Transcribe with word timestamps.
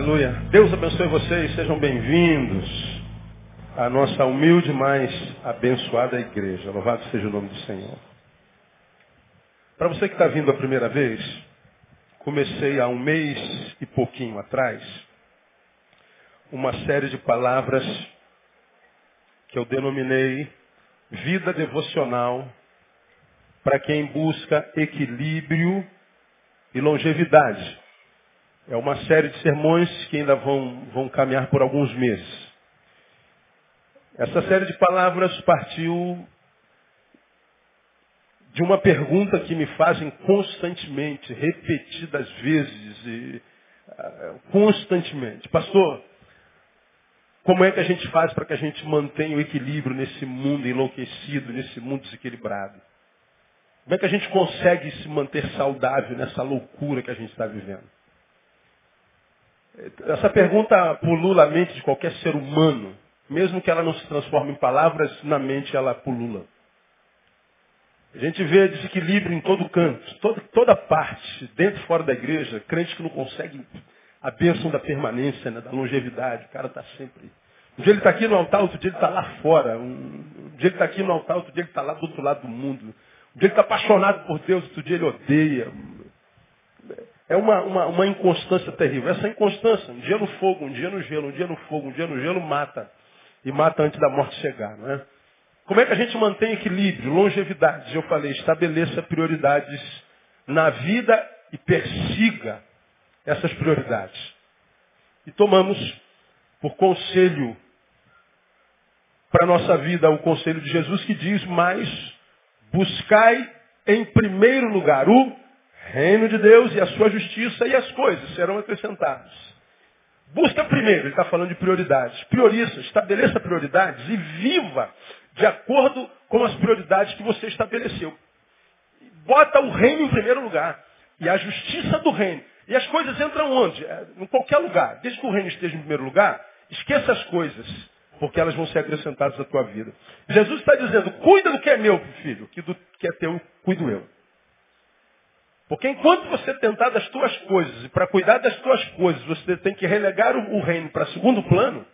Aleluia. 0.00 0.32
Deus 0.50 0.72
abençoe 0.72 1.08
vocês, 1.08 1.54
sejam 1.54 1.78
bem-vindos 1.78 3.02
à 3.76 3.90
nossa 3.90 4.24
humilde, 4.24 4.72
mas 4.72 5.12
abençoada 5.44 6.18
igreja. 6.18 6.70
Louvado 6.70 7.04
seja 7.10 7.28
o 7.28 7.30
nome 7.30 7.50
do 7.50 7.56
Senhor. 7.66 7.98
Para 9.76 9.88
você 9.88 10.08
que 10.08 10.14
está 10.14 10.26
vindo 10.28 10.50
a 10.50 10.54
primeira 10.54 10.88
vez, 10.88 11.20
comecei 12.20 12.80
há 12.80 12.88
um 12.88 12.98
mês 12.98 13.76
e 13.78 13.84
pouquinho 13.84 14.38
atrás 14.38 14.82
uma 16.50 16.72
série 16.86 17.10
de 17.10 17.18
palavras 17.18 17.84
que 19.48 19.58
eu 19.58 19.66
denominei 19.66 20.50
vida 21.10 21.52
devocional 21.52 22.48
para 23.62 23.78
quem 23.78 24.06
busca 24.06 24.66
equilíbrio 24.76 25.86
e 26.74 26.80
longevidade. 26.80 27.79
É 28.68 28.76
uma 28.76 28.96
série 29.06 29.28
de 29.28 29.38
sermões 29.40 29.88
que 30.06 30.18
ainda 30.18 30.36
vão, 30.36 30.84
vão 30.92 31.08
caminhar 31.08 31.48
por 31.48 31.62
alguns 31.62 31.92
meses. 31.94 32.50
Essa 34.16 34.42
série 34.42 34.66
de 34.66 34.74
palavras 34.74 35.40
partiu 35.42 36.26
de 38.52 38.62
uma 38.62 38.78
pergunta 38.78 39.40
que 39.40 39.54
me 39.54 39.66
fazem 39.76 40.10
constantemente, 40.10 41.32
repetidas 41.32 42.30
vezes, 42.42 43.06
e, 43.06 43.42
uh, 43.88 44.40
constantemente. 44.50 45.48
Pastor, 45.48 46.02
como 47.44 47.64
é 47.64 47.70
que 47.70 47.80
a 47.80 47.84
gente 47.84 48.06
faz 48.08 48.32
para 48.34 48.44
que 48.44 48.52
a 48.52 48.56
gente 48.56 48.84
mantenha 48.86 49.36
o 49.36 49.40
equilíbrio 49.40 49.94
nesse 49.94 50.26
mundo 50.26 50.68
enlouquecido, 50.68 51.52
nesse 51.52 51.80
mundo 51.80 52.02
desequilibrado? 52.02 52.80
Como 53.84 53.94
é 53.94 53.98
que 53.98 54.06
a 54.06 54.10
gente 54.10 54.28
consegue 54.28 54.90
se 55.02 55.08
manter 55.08 55.46
saudável 55.52 56.16
nessa 56.16 56.42
loucura 56.42 57.02
que 57.02 57.10
a 57.10 57.14
gente 57.14 57.30
está 57.30 57.46
vivendo? 57.46 57.88
Essa 60.06 60.28
pergunta 60.30 60.94
pulula 60.96 61.44
a 61.44 61.46
mente 61.46 61.74
de 61.74 61.82
qualquer 61.82 62.12
ser 62.14 62.34
humano. 62.34 62.96
Mesmo 63.28 63.62
que 63.62 63.70
ela 63.70 63.82
não 63.82 63.94
se 63.94 64.06
transforme 64.08 64.52
em 64.52 64.56
palavras, 64.56 65.22
na 65.22 65.38
mente 65.38 65.74
ela 65.76 65.94
pulula. 65.94 66.44
A 68.14 68.18
gente 68.18 68.42
vê 68.42 68.68
desequilíbrio 68.68 69.32
em 69.32 69.40
todo 69.40 69.68
canto, 69.68 70.14
toda, 70.20 70.40
toda 70.52 70.74
parte, 70.74 71.48
dentro 71.56 71.80
e 71.80 71.86
fora 71.86 72.02
da 72.02 72.12
igreja, 72.12 72.58
crente 72.66 72.96
que 72.96 73.02
não 73.04 73.10
consegue 73.10 73.64
a 74.20 74.32
bênção 74.32 74.68
da 74.70 74.80
permanência, 74.80 75.48
né, 75.50 75.60
da 75.60 75.70
longevidade. 75.70 76.46
O 76.46 76.48
cara 76.48 76.66
está 76.66 76.82
sempre. 76.98 77.30
Um 77.78 77.82
dia 77.82 77.92
ele 77.92 78.00
está 78.00 78.10
aqui 78.10 78.26
no 78.26 78.34
altar, 78.34 78.62
outro 78.62 78.78
dia 78.78 78.90
ele 78.90 78.96
está 78.96 79.08
lá 79.08 79.22
fora. 79.42 79.78
Um, 79.78 79.84
um 79.84 80.56
dia 80.56 80.66
ele 80.66 80.74
está 80.74 80.84
aqui 80.84 81.02
no 81.02 81.12
altar, 81.12 81.36
outro 81.36 81.52
dia 81.52 81.62
ele 81.62 81.70
está 81.70 81.82
lá 81.82 81.94
do 81.94 82.02
outro 82.02 82.20
lado 82.20 82.42
do 82.42 82.48
mundo. 82.48 82.82
Um 82.84 83.38
dia 83.38 83.46
ele 83.46 83.48
está 83.48 83.62
apaixonado 83.62 84.26
por 84.26 84.40
Deus, 84.40 84.64
outro 84.64 84.82
dia 84.82 84.96
ele 84.96 85.04
odeia. 85.04 85.68
É 87.30 87.36
uma, 87.36 87.62
uma, 87.62 87.86
uma 87.86 88.06
inconstância 88.08 88.72
terrível. 88.72 89.08
Essa 89.08 89.28
inconstância, 89.28 89.92
um 89.92 90.00
dia 90.00 90.18
no 90.18 90.26
fogo, 90.38 90.64
um 90.64 90.72
dia 90.72 90.90
no 90.90 91.00
gelo, 91.02 91.28
um 91.28 91.30
dia 91.30 91.46
no 91.46 91.56
fogo, 91.68 91.88
um 91.88 91.92
dia 91.92 92.08
no 92.08 92.20
gelo, 92.20 92.40
mata. 92.40 92.90
E 93.44 93.52
mata 93.52 93.84
antes 93.84 94.00
da 94.00 94.08
morte 94.10 94.34
chegar, 94.40 94.76
não 94.76 94.90
é? 94.90 95.00
Como 95.64 95.80
é 95.80 95.86
que 95.86 95.92
a 95.92 95.94
gente 95.94 96.16
mantém 96.18 96.54
equilíbrio, 96.54 97.12
longevidade? 97.12 97.94
Eu 97.94 98.02
falei, 98.02 98.32
estabeleça 98.32 99.00
prioridades 99.04 99.80
na 100.44 100.70
vida 100.70 101.30
e 101.52 101.58
persiga 101.58 102.60
essas 103.24 103.52
prioridades. 103.54 104.34
E 105.24 105.30
tomamos 105.30 105.78
por 106.60 106.74
conselho 106.74 107.56
para 109.30 109.44
a 109.44 109.46
nossa 109.46 109.76
vida 109.78 110.10
o 110.10 110.18
conselho 110.18 110.60
de 110.60 110.68
Jesus 110.68 111.04
que 111.04 111.14
diz, 111.14 111.44
mas 111.44 111.88
buscai 112.72 113.48
em 113.86 114.04
primeiro 114.06 114.68
lugar 114.70 115.08
o 115.08 115.40
reino 115.86 116.28
de 116.28 116.38
Deus 116.38 116.74
e 116.74 116.80
a 116.80 116.86
sua 116.88 117.10
justiça 117.10 117.66
e 117.66 117.74
as 117.74 117.90
coisas 117.92 118.34
serão 118.34 118.58
acrescentadas. 118.58 119.32
Busca 120.32 120.64
primeiro, 120.64 121.02
ele 121.02 121.10
está 121.10 121.24
falando 121.24 121.48
de 121.48 121.56
prioridades. 121.56 122.22
Prioriza, 122.24 122.80
estabeleça 122.80 123.40
prioridades 123.40 124.08
e 124.08 124.16
viva 124.16 124.90
de 125.34 125.46
acordo 125.46 126.08
com 126.28 126.44
as 126.44 126.54
prioridades 126.56 127.14
que 127.14 127.22
você 127.22 127.48
estabeleceu. 127.48 128.16
Bota 129.26 129.60
o 129.60 129.70
reino 129.70 130.02
em 130.02 130.08
primeiro 130.08 130.40
lugar. 130.42 130.78
E 131.18 131.28
a 131.28 131.36
justiça 131.36 131.98
do 131.98 132.10
reino. 132.10 132.42
E 132.68 132.76
as 132.76 132.86
coisas 132.86 133.20
entram 133.20 133.50
onde? 133.50 133.84
É, 133.84 134.06
em 134.18 134.26
qualquer 134.26 134.58
lugar. 134.58 135.00
Desde 135.02 135.20
que 135.20 135.26
o 135.26 135.30
reino 135.30 135.48
esteja 135.48 135.74
em 135.74 135.80
primeiro 135.80 136.04
lugar, 136.04 136.40
esqueça 136.70 137.12
as 137.12 137.24
coisas, 137.24 137.66
porque 138.20 138.40
elas 138.40 138.54
vão 138.54 138.66
ser 138.68 138.78
acrescentadas 138.78 139.38
à 139.38 139.44
tua 139.44 139.64
vida. 139.64 139.92
Jesus 140.28 140.60
está 140.60 140.76
dizendo, 140.76 141.10
cuida 141.18 141.50
do 141.50 141.60
que 141.60 141.68
é 141.68 141.76
meu, 141.76 141.98
filho, 142.22 142.46
que 142.48 142.62
do 142.62 142.74
que 142.98 143.08
é 143.08 143.12
teu, 143.12 143.40
cuido 143.64 143.90
eu. 143.90 144.06
Porque 145.70 145.88
enquanto 145.88 146.28
você 146.30 146.52
tentar 146.54 146.90
das 146.90 147.08
tuas 147.10 147.34
coisas, 147.42 147.84
e 147.84 147.88
para 147.90 148.08
cuidar 148.08 148.38
das 148.38 148.56
tuas 148.56 148.84
coisas, 148.96 149.22
você 149.22 149.56
tem 149.58 149.72
que 149.72 149.86
relegar 149.86 150.36
o 150.36 150.60
reino 150.60 150.90
para 150.90 151.06
segundo 151.06 151.44
plano, 151.44 151.86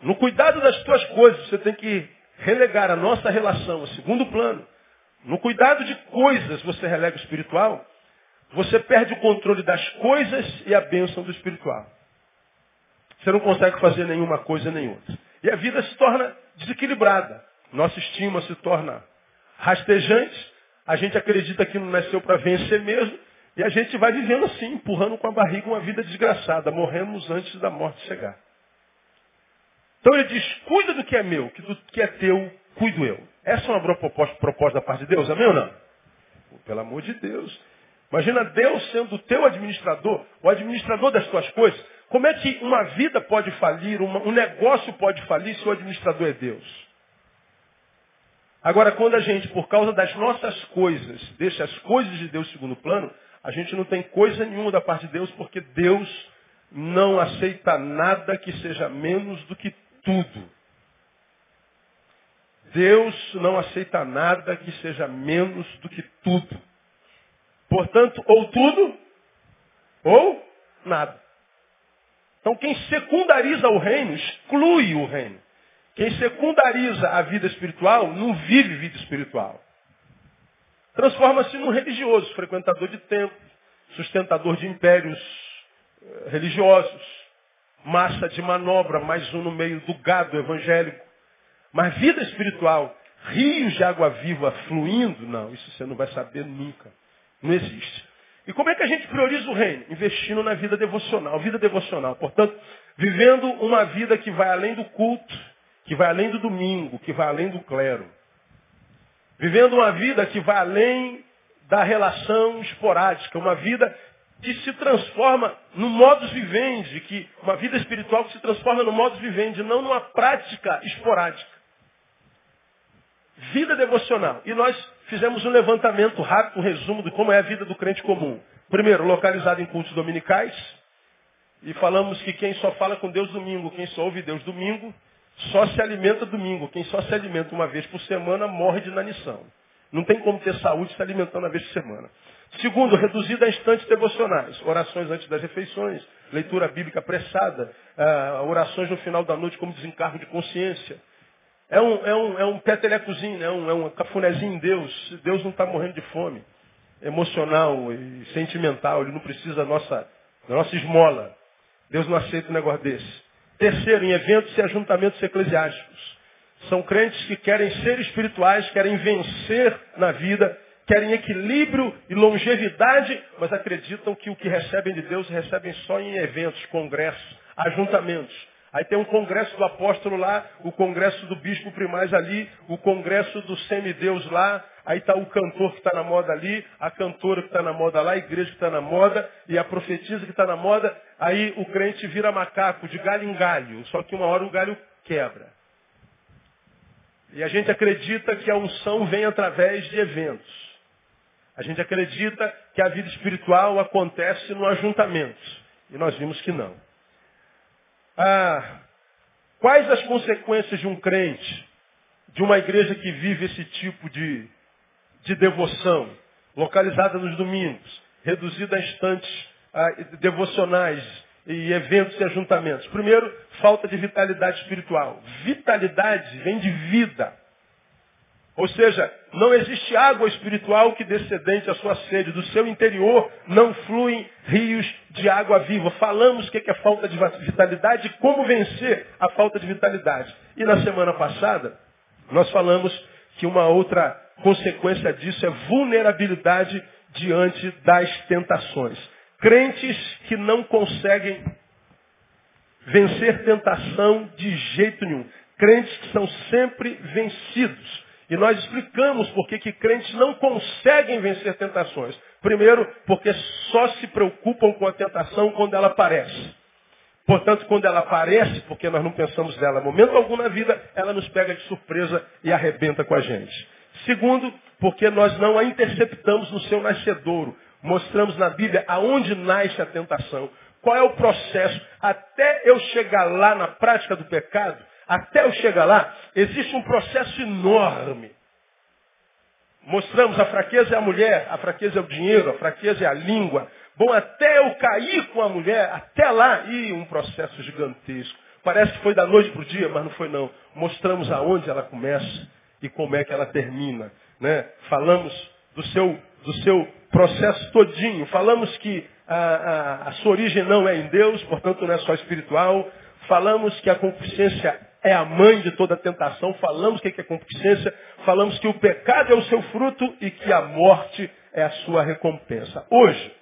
no 0.00 0.14
cuidado 0.14 0.60
das 0.60 0.80
tuas 0.84 1.04
coisas, 1.06 1.48
você 1.48 1.58
tem 1.58 1.74
que 1.74 2.08
relegar 2.38 2.88
a 2.88 2.94
nossa 2.94 3.28
relação 3.30 3.82
a 3.82 3.88
segundo 3.88 4.24
plano. 4.26 4.64
No 5.24 5.40
cuidado 5.40 5.84
de 5.84 5.96
coisas, 6.06 6.62
você 6.62 6.86
relega 6.86 7.16
o 7.16 7.20
espiritual. 7.20 7.84
Você 8.52 8.78
perde 8.78 9.14
o 9.14 9.20
controle 9.20 9.64
das 9.64 9.88
coisas 9.94 10.62
e 10.66 10.74
a 10.76 10.82
bênção 10.82 11.24
do 11.24 11.32
espiritual. 11.32 11.84
Você 13.18 13.32
não 13.32 13.40
consegue 13.40 13.80
fazer 13.80 14.06
nenhuma 14.06 14.38
coisa 14.38 14.70
nem 14.70 14.88
outra. 14.88 15.18
E 15.42 15.50
a 15.50 15.56
vida 15.56 15.82
se 15.82 15.96
torna 15.96 16.32
desequilibrada. 16.58 17.44
Nossa 17.72 17.98
estima 17.98 18.40
se 18.42 18.54
torna 18.56 19.02
rastejante 19.58 20.51
a 20.86 20.96
gente 20.96 21.16
acredita 21.16 21.64
que 21.64 21.78
não 21.78 21.86
nasceu 21.86 22.20
para 22.20 22.36
vencer 22.38 22.80
mesmo, 22.82 23.18
e 23.56 23.62
a 23.62 23.68
gente 23.68 23.96
vai 23.98 24.12
vivendo 24.12 24.46
assim, 24.46 24.74
empurrando 24.74 25.18
com 25.18 25.26
a 25.26 25.32
barriga 25.32 25.68
uma 25.68 25.80
vida 25.80 26.02
desgraçada. 26.02 26.70
Morremos 26.70 27.30
antes 27.30 27.54
da 27.60 27.68
morte 27.68 28.00
chegar. 28.06 28.36
Então 30.00 30.14
ele 30.14 30.24
diz, 30.24 30.54
cuida 30.64 30.94
do 30.94 31.04
que 31.04 31.16
é 31.16 31.22
meu, 31.22 31.50
que 31.50 31.62
do 31.62 31.76
que 31.76 32.00
é 32.00 32.06
teu, 32.06 32.52
cuido 32.74 33.04
eu. 33.04 33.20
Essa 33.44 33.66
é 33.66 33.70
uma 33.70 33.80
boa 33.80 33.96
proposta, 33.96 34.34
proposta 34.36 34.80
da 34.80 34.84
parte 34.84 35.00
de 35.00 35.06
Deus, 35.06 35.28
amém 35.30 35.46
ou 35.46 35.52
não? 35.52 35.70
Pelo 36.64 36.80
amor 36.80 37.02
de 37.02 37.14
Deus. 37.14 37.60
Imagina 38.10 38.44
Deus 38.44 38.90
sendo 38.90 39.14
o 39.14 39.18
teu 39.20 39.44
administrador, 39.44 40.24
o 40.42 40.48
administrador 40.48 41.10
das 41.10 41.26
tuas 41.28 41.48
coisas. 41.50 41.80
Como 42.08 42.26
é 42.26 42.34
que 42.34 42.58
uma 42.62 42.82
vida 42.94 43.20
pode 43.22 43.50
falir, 43.52 44.02
uma, 44.02 44.20
um 44.20 44.32
negócio 44.32 44.92
pode 44.94 45.22
falir 45.26 45.54
se 45.56 45.66
o 45.66 45.72
administrador 45.72 46.28
é 46.28 46.32
Deus? 46.32 46.91
Agora, 48.62 48.92
quando 48.92 49.14
a 49.14 49.20
gente, 49.20 49.48
por 49.48 49.66
causa 49.66 49.92
das 49.92 50.14
nossas 50.14 50.64
coisas, 50.66 51.20
deixa 51.38 51.64
as 51.64 51.78
coisas 51.80 52.16
de 52.18 52.28
Deus 52.28 52.50
segundo 52.52 52.76
plano, 52.76 53.12
a 53.42 53.50
gente 53.50 53.74
não 53.74 53.84
tem 53.84 54.02
coisa 54.04 54.44
nenhuma 54.44 54.70
da 54.70 54.80
parte 54.80 55.06
de 55.06 55.12
Deus, 55.12 55.30
porque 55.32 55.60
Deus 55.60 56.30
não 56.70 57.18
aceita 57.18 57.76
nada 57.76 58.36
que 58.38 58.52
seja 58.58 58.88
menos 58.88 59.42
do 59.46 59.56
que 59.56 59.74
tudo. 60.04 60.48
Deus 62.72 63.34
não 63.34 63.58
aceita 63.58 64.04
nada 64.04 64.56
que 64.56 64.70
seja 64.80 65.08
menos 65.08 65.66
do 65.78 65.88
que 65.88 66.02
tudo. 66.22 66.62
Portanto, 67.68 68.22
ou 68.26 68.48
tudo, 68.48 68.96
ou 70.04 70.48
nada. 70.86 71.20
Então, 72.40 72.54
quem 72.56 72.74
secundariza 72.88 73.68
o 73.68 73.78
reino, 73.78 74.14
exclui 74.14 74.94
o 74.94 75.06
reino. 75.06 75.41
Quem 75.94 76.10
secundariza 76.18 77.08
a 77.08 77.22
vida 77.22 77.46
espiritual 77.46 78.12
não 78.12 78.34
vive 78.34 78.76
vida 78.76 78.96
espiritual. 78.96 79.62
Transforma-se 80.94 81.56
num 81.56 81.70
religioso, 81.70 82.32
frequentador 82.34 82.88
de 82.88 82.98
templos, 82.98 83.40
sustentador 83.96 84.56
de 84.56 84.66
impérios 84.66 85.18
eh, 86.02 86.28
religiosos, 86.30 87.02
massa 87.84 88.28
de 88.28 88.40
manobra, 88.42 89.00
mais 89.00 89.32
um 89.34 89.42
no 89.42 89.50
meio 89.50 89.80
do 89.80 89.94
gado 89.98 90.38
evangélico. 90.38 91.00
Mas 91.72 91.96
vida 91.98 92.22
espiritual, 92.22 92.94
rios 93.28 93.72
de 93.74 93.84
água 93.84 94.10
viva 94.10 94.52
fluindo, 94.68 95.26
não, 95.26 95.52
isso 95.52 95.70
você 95.72 95.86
não 95.86 95.96
vai 95.96 96.06
saber 96.08 96.44
nunca. 96.44 96.90
Não 97.42 97.52
existe. 97.52 98.12
E 98.46 98.52
como 98.52 98.70
é 98.70 98.74
que 98.74 98.82
a 98.82 98.86
gente 98.86 99.06
prioriza 99.08 99.48
o 99.50 99.54
reino? 99.54 99.84
Investindo 99.88 100.42
na 100.42 100.54
vida 100.54 100.76
devocional. 100.76 101.38
Vida 101.40 101.58
devocional. 101.58 102.16
Portanto, 102.16 102.54
vivendo 102.96 103.46
uma 103.62 103.84
vida 103.84 104.18
que 104.18 104.30
vai 104.30 104.48
além 104.48 104.74
do 104.74 104.84
culto, 104.86 105.52
que 105.84 105.94
vai 105.94 106.08
além 106.08 106.30
do 106.30 106.38
domingo, 106.38 106.98
que 107.00 107.12
vai 107.12 107.28
além 107.28 107.48
do 107.48 107.60
clero. 107.60 108.06
Vivendo 109.38 109.74
uma 109.74 109.92
vida 109.92 110.24
que 110.26 110.40
vai 110.40 110.56
além 110.56 111.24
da 111.68 111.82
relação 111.82 112.60
esporádica, 112.60 113.38
uma 113.38 113.54
vida 113.56 113.98
que 114.42 114.54
se 114.54 114.72
transforma 114.74 115.54
no 115.74 115.88
modus 115.88 116.30
vivendi, 116.30 117.00
que 117.00 117.28
uma 117.42 117.56
vida 117.56 117.76
espiritual 117.76 118.24
que 118.24 118.32
se 118.32 118.40
transforma 118.40 118.82
no 118.82 118.92
modus 118.92 119.18
vivendi, 119.20 119.62
não 119.62 119.82
numa 119.82 120.00
prática 120.00 120.80
esporádica. 120.84 121.50
Vida 123.52 123.76
devocional. 123.76 124.42
E 124.44 124.52
nós 124.54 124.76
fizemos 125.06 125.44
um 125.44 125.50
levantamento 125.50 126.20
rápido, 126.22 126.60
um 126.60 126.62
resumo 126.62 127.02
de 127.02 127.10
como 127.12 127.32
é 127.32 127.38
a 127.38 127.42
vida 127.42 127.64
do 127.64 127.74
crente 127.74 128.02
comum. 128.02 128.40
Primeiro, 128.68 129.04
localizado 129.04 129.60
em 129.60 129.66
cultos 129.66 129.92
dominicais. 129.92 130.54
E 131.62 131.72
falamos 131.74 132.20
que 132.22 132.32
quem 132.32 132.54
só 132.54 132.72
fala 132.72 132.96
com 132.96 133.10
Deus 133.10 133.30
domingo, 133.30 133.70
quem 133.70 133.86
só 133.88 134.02
ouve 134.02 134.22
Deus 134.22 134.42
domingo, 134.42 134.92
só 135.36 135.66
se 135.68 135.80
alimenta 135.80 136.26
domingo. 136.26 136.68
Quem 136.68 136.84
só 136.84 137.02
se 137.02 137.14
alimenta 137.14 137.54
uma 137.54 137.66
vez 137.66 137.86
por 137.86 138.00
semana 138.02 138.46
morre 138.46 138.80
de 138.80 138.88
inanição. 138.88 139.40
Não 139.90 140.04
tem 140.04 140.20
como 140.20 140.38
ter 140.40 140.54
saúde 140.56 140.94
se 140.94 141.02
alimentando 141.02 141.44
uma 141.44 141.50
vez 141.50 141.62
por 141.64 141.72
semana. 141.72 142.10
Segundo, 142.60 142.96
reduzida 142.96 143.46
a 143.46 143.48
instantes 143.48 143.86
devocionais, 143.86 144.60
orações 144.66 145.10
antes 145.10 145.26
das 145.28 145.40
refeições, 145.40 146.02
leitura 146.32 146.68
bíblica 146.68 146.98
apressada, 146.98 147.72
uh, 147.96 148.48
orações 148.48 148.90
no 148.90 148.96
final 148.98 149.24
da 149.24 149.36
noite 149.36 149.56
como 149.58 149.72
desencargo 149.72 150.18
de 150.18 150.26
consciência. 150.26 150.96
É 151.70 151.80
um, 151.80 152.06
é 152.06 152.14
um, 152.14 152.38
é 152.38 152.44
um 152.44 152.58
petelecozinho, 152.58 153.42
é 153.42 153.50
um, 153.50 153.70
é 153.70 153.74
um 153.74 153.90
cafunézinho 153.90 154.52
em 154.54 154.58
Deus. 154.58 155.20
Deus 155.24 155.42
não 155.42 155.50
está 155.50 155.64
morrendo 155.64 155.94
de 155.94 156.02
fome 156.12 156.44
emocional 157.02 157.92
e 157.92 158.24
sentimental, 158.32 159.02
ele 159.02 159.12
não 159.12 159.20
precisa 159.20 159.54
da 159.56 159.64
nossa, 159.64 160.08
da 160.48 160.54
nossa 160.54 160.74
esmola. 160.76 161.36
Deus 161.90 162.08
não 162.08 162.16
aceita 162.16 162.48
um 162.48 162.54
negócio 162.54 162.82
desse. 162.82 163.22
Terceiro, 163.62 164.04
em 164.04 164.10
eventos 164.10 164.58
e 164.58 164.60
ajuntamentos 164.60 165.22
eclesiásticos. 165.22 166.18
São 166.68 166.82
crentes 166.82 167.24
que 167.26 167.36
querem 167.36 167.70
ser 167.82 168.00
espirituais, 168.00 168.68
querem 168.70 168.96
vencer 168.96 169.78
na 169.98 170.10
vida, 170.10 170.58
querem 170.84 171.12
equilíbrio 171.12 171.94
e 172.10 172.14
longevidade, 172.16 173.22
mas 173.38 173.52
acreditam 173.52 174.16
que 174.16 174.28
o 174.30 174.34
que 174.34 174.48
recebem 174.48 174.92
de 174.94 175.02
Deus 175.02 175.28
recebem 175.28 175.72
só 175.86 176.00
em 176.00 176.16
eventos, 176.16 176.66
congressos, 176.66 177.38
ajuntamentos. 177.56 178.34
Aí 178.72 178.84
tem 178.86 178.96
um 178.96 179.04
congresso 179.04 179.54
do 179.56 179.64
apóstolo 179.64 180.16
lá, 180.16 180.46
o 180.60 180.72
congresso 180.72 181.26
do 181.26 181.36
bispo 181.36 181.70
primaz 181.72 182.12
ali, 182.14 182.48
o 182.68 182.78
congresso 182.78 183.42
do 183.42 183.54
semideus 183.68 184.24
lá, 184.30 184.64
aí 184.86 184.98
está 184.98 185.14
o 185.14 185.26
cantor 185.26 185.72
que 185.72 185.78
está 185.78 185.90
na 185.92 186.02
moda 186.02 186.32
ali, 186.32 186.66
a 186.80 186.90
cantora 186.90 187.42
que 187.42 187.48
está 187.48 187.60
na 187.60 187.74
moda 187.74 188.00
lá, 188.00 188.12
a 188.12 188.16
igreja 188.16 188.48
que 188.48 188.56
está 188.56 188.70
na 188.70 188.80
moda, 188.80 189.30
e 189.46 189.58
a 189.58 189.64
profetisa 189.64 190.24
que 190.24 190.30
está 190.30 190.46
na 190.46 190.56
moda, 190.56 190.96
aí 191.20 191.52
o 191.58 191.66
crente 191.66 192.06
vira 192.06 192.32
macaco 192.32 192.88
de 192.88 192.96
galho 192.98 193.28
em 193.28 193.34
galho, 193.34 193.84
só 193.86 194.02
que 194.02 194.14
uma 194.14 194.24
hora 194.24 194.44
o 194.44 194.50
galho 194.50 194.76
quebra. 195.04 195.52
E 197.34 197.42
a 197.42 197.48
gente 197.48 197.70
acredita 197.70 198.36
que 198.36 198.50
a 198.50 198.56
unção 198.56 199.04
vem 199.06 199.26
através 199.26 199.84
de 199.90 199.98
eventos. 199.98 200.72
A 201.56 201.62
gente 201.62 201.80
acredita 201.80 202.54
que 202.74 202.80
a 202.80 202.88
vida 202.88 203.08
espiritual 203.08 203.78
acontece 203.78 204.54
no 204.54 204.64
ajuntamento. 204.66 205.40
E 205.90 205.98
nós 205.98 206.16
vimos 206.16 206.40
que 206.40 206.52
não. 206.52 206.74
Ah, 208.16 208.80
quais 209.58 209.90
as 209.90 210.02
consequências 210.04 210.80
de 210.80 210.86
um 210.86 210.96
crente, 210.96 211.68
de 212.34 212.42
uma 212.42 212.58
igreja 212.58 212.94
que 212.94 213.12
vive 213.12 213.46
esse 213.46 213.64
tipo 213.64 214.10
de, 214.10 214.46
de 215.24 215.34
devoção, 215.36 216.10
localizada 216.56 217.18
nos 217.18 217.36
domingos, 217.36 218.02
reduzida 218.24 218.76
a 218.76 218.80
instantes 218.80 219.48
ah, 219.72 219.90
devocionais 220.20 221.02
e 221.46 221.72
eventos 221.72 222.18
e 222.20 222.24
ajuntamentos? 222.24 222.86
Primeiro, 222.88 223.32
falta 223.60 223.88
de 223.88 223.96
vitalidade 223.96 224.60
espiritual. 224.60 225.22
Vitalidade 225.44 226.38
vem 226.38 226.58
de 226.58 226.70
vida. 226.70 227.41
Ou 228.54 228.68
seja, 228.68 229.10
não 229.32 229.54
existe 229.54 229.96
água 229.96 230.28
espiritual 230.28 230.92
que 230.92 231.04
descendente 231.04 231.70
à 231.70 231.74
sua 231.76 231.96
sede. 232.08 232.32
Do 232.32 232.42
seu 232.48 232.66
interior 232.66 233.30
não 233.48 233.72
fluem 233.86 234.28
rios 234.44 234.86
de 235.10 235.28
água 235.28 235.60
viva. 235.60 235.90
Falamos 235.92 236.48
o 236.48 236.50
que 236.50 236.70
é 236.70 236.74
falta 236.74 237.08
de 237.08 237.18
vitalidade 237.40 238.06
e 238.06 238.10
como 238.18 238.44
vencer 238.44 239.06
a 239.18 239.30
falta 239.30 239.58
de 239.58 239.66
vitalidade. 239.66 240.34
E 240.56 240.64
na 240.64 240.82
semana 240.82 241.14
passada, 241.14 241.78
nós 242.30 242.50
falamos 242.50 242.92
que 243.38 243.46
uma 243.46 243.68
outra 243.68 244.20
consequência 244.42 245.12
disso 245.14 245.46
é 245.46 245.50
vulnerabilidade 245.68 246.82
diante 247.14 247.70
das 247.84 248.26
tentações. 248.26 248.98
Crentes 249.38 249.96
que 250.28 250.36
não 250.36 250.62
conseguem 250.64 251.42
vencer 252.86 253.44
tentação 253.44 254.28
de 254.36 254.56
jeito 254.74 255.04
nenhum. 255.06 255.26
Crentes 255.56 255.96
que 255.98 256.12
são 256.12 256.26
sempre 256.50 256.94
vencidos. 257.14 258.01
E 258.32 258.36
nós 258.38 258.58
explicamos 258.60 259.28
por 259.32 259.46
que, 259.46 259.58
crentes 259.72 260.10
não 260.14 260.32
conseguem 260.32 261.20
vencer 261.20 261.52
tentações. 261.52 262.18
Primeiro, 262.40 262.90
porque 263.06 263.30
só 263.70 263.88
se 263.88 264.06
preocupam 264.06 264.72
com 264.72 264.86
a 264.86 264.92
tentação 264.92 265.50
quando 265.50 265.74
ela 265.74 265.88
aparece. 265.88 266.54
Portanto, 267.26 267.66
quando 267.66 267.84
ela 267.84 267.98
aparece, 267.98 268.62
porque 268.62 268.88
nós 268.88 269.04
não 269.04 269.12
pensamos 269.12 269.54
nela 269.58 269.82
momento 269.82 270.16
algum 270.16 270.38
na 270.38 270.48
vida, 270.48 270.82
ela 270.94 271.12
nos 271.12 271.28
pega 271.28 271.54
de 271.54 271.60
surpresa 271.64 272.24
e 272.42 272.50
arrebenta 272.50 273.04
com 273.04 273.14
a 273.14 273.20
gente. 273.20 273.68
Segundo, 274.06 274.50
porque 274.80 275.10
nós 275.10 275.38
não 275.38 275.58
a 275.58 275.64
interceptamos 275.64 276.50
no 276.52 276.60
seu 276.60 276.80
nascedouro. 276.80 277.54
Mostramos 277.82 278.34
na 278.38 278.48
Bíblia 278.48 278.82
aonde 278.88 279.34
nasce 279.34 279.82
a 279.82 279.84
tentação. 279.84 280.48
Qual 280.80 280.96
é 280.96 281.02
o 281.02 281.10
processo? 281.10 281.86
Até 282.00 282.62
eu 282.64 282.80
chegar 282.80 283.24
lá 283.24 283.54
na 283.54 283.68
prática 283.68 284.16
do 284.16 284.24
pecado, 284.24 284.82
até 285.06 285.44
eu 285.44 285.52
chegar 285.54 285.84
lá, 285.84 286.14
existe 286.34 286.74
um 286.74 286.82
processo 286.82 287.40
enorme. 287.42 288.30
Mostramos 289.84 290.38
a 290.38 290.44
fraqueza 290.46 290.94
é 290.94 290.98
a 290.98 291.00
mulher, 291.00 291.48
a 291.50 291.58
fraqueza 291.58 291.98
é 291.98 292.02
o 292.02 292.06
dinheiro, 292.06 292.50
a 292.50 292.54
fraqueza 292.54 293.04
é 293.04 293.06
a 293.06 293.14
língua. 293.14 293.68
Bom, 293.96 294.12
até 294.12 294.58
eu 294.58 294.74
cair 294.76 295.26
com 295.28 295.42
a 295.42 295.48
mulher, 295.48 295.90
até 295.92 296.30
lá, 296.30 296.64
e 296.66 296.92
um 296.92 297.04
processo 297.04 297.62
gigantesco. 297.62 298.38
Parece 298.62 298.92
que 298.92 298.98
foi 299.00 299.12
da 299.14 299.26
noite 299.26 299.50
para 299.50 299.60
o 299.60 299.64
dia, 299.64 299.88
mas 299.88 300.04
não 300.04 300.10
foi 300.12 300.28
não. 300.28 300.48
Mostramos 300.74 301.30
aonde 301.32 301.68
ela 301.68 301.82
começa 301.82 302.48
e 302.80 302.88
como 302.88 303.16
é 303.16 303.24
que 303.24 303.32
ela 303.32 303.46
termina. 303.46 304.12
Né? 304.40 304.64
Falamos 304.88 305.32
do 305.74 305.82
seu, 305.86 306.18
do 306.44 306.52
seu 306.62 306.88
processo 307.10 307.72
todinho. 307.72 308.24
Falamos 308.26 308.76
que 308.78 309.04
a, 309.26 309.36
a, 309.36 310.08
a 310.08 310.12
sua 310.12 310.32
origem 310.32 310.62
não 310.62 310.88
é 310.88 310.96
em 310.96 311.08
Deus, 311.08 311.42
portanto 311.44 311.84
não 311.84 311.92
é 311.92 311.98
só 311.98 312.14
espiritual. 312.14 312.88
Falamos 313.26 313.78
que 313.80 313.90
a 313.90 313.96
concupiscência 313.96 314.91
é 315.02 315.12
a 315.12 315.24
mãe 315.24 315.60
de 315.60 315.72
toda 315.72 315.96
tentação. 315.96 316.54
Falamos 316.54 317.00
o 317.00 317.02
que 317.02 317.20
é 317.20 317.24
concupiscência. 317.24 317.92
Falamos 318.24 318.58
que 318.58 318.68
o 318.68 318.74
pecado 318.74 319.32
é 319.32 319.36
o 319.36 319.42
seu 319.44 319.62
fruto 319.64 320.16
e 320.20 320.30
que 320.30 320.52
a 320.52 320.62
morte 320.62 321.30
é 321.52 321.62
a 321.62 321.70
sua 321.84 322.02
recompensa. 322.02 322.86
Hoje, 322.90 323.34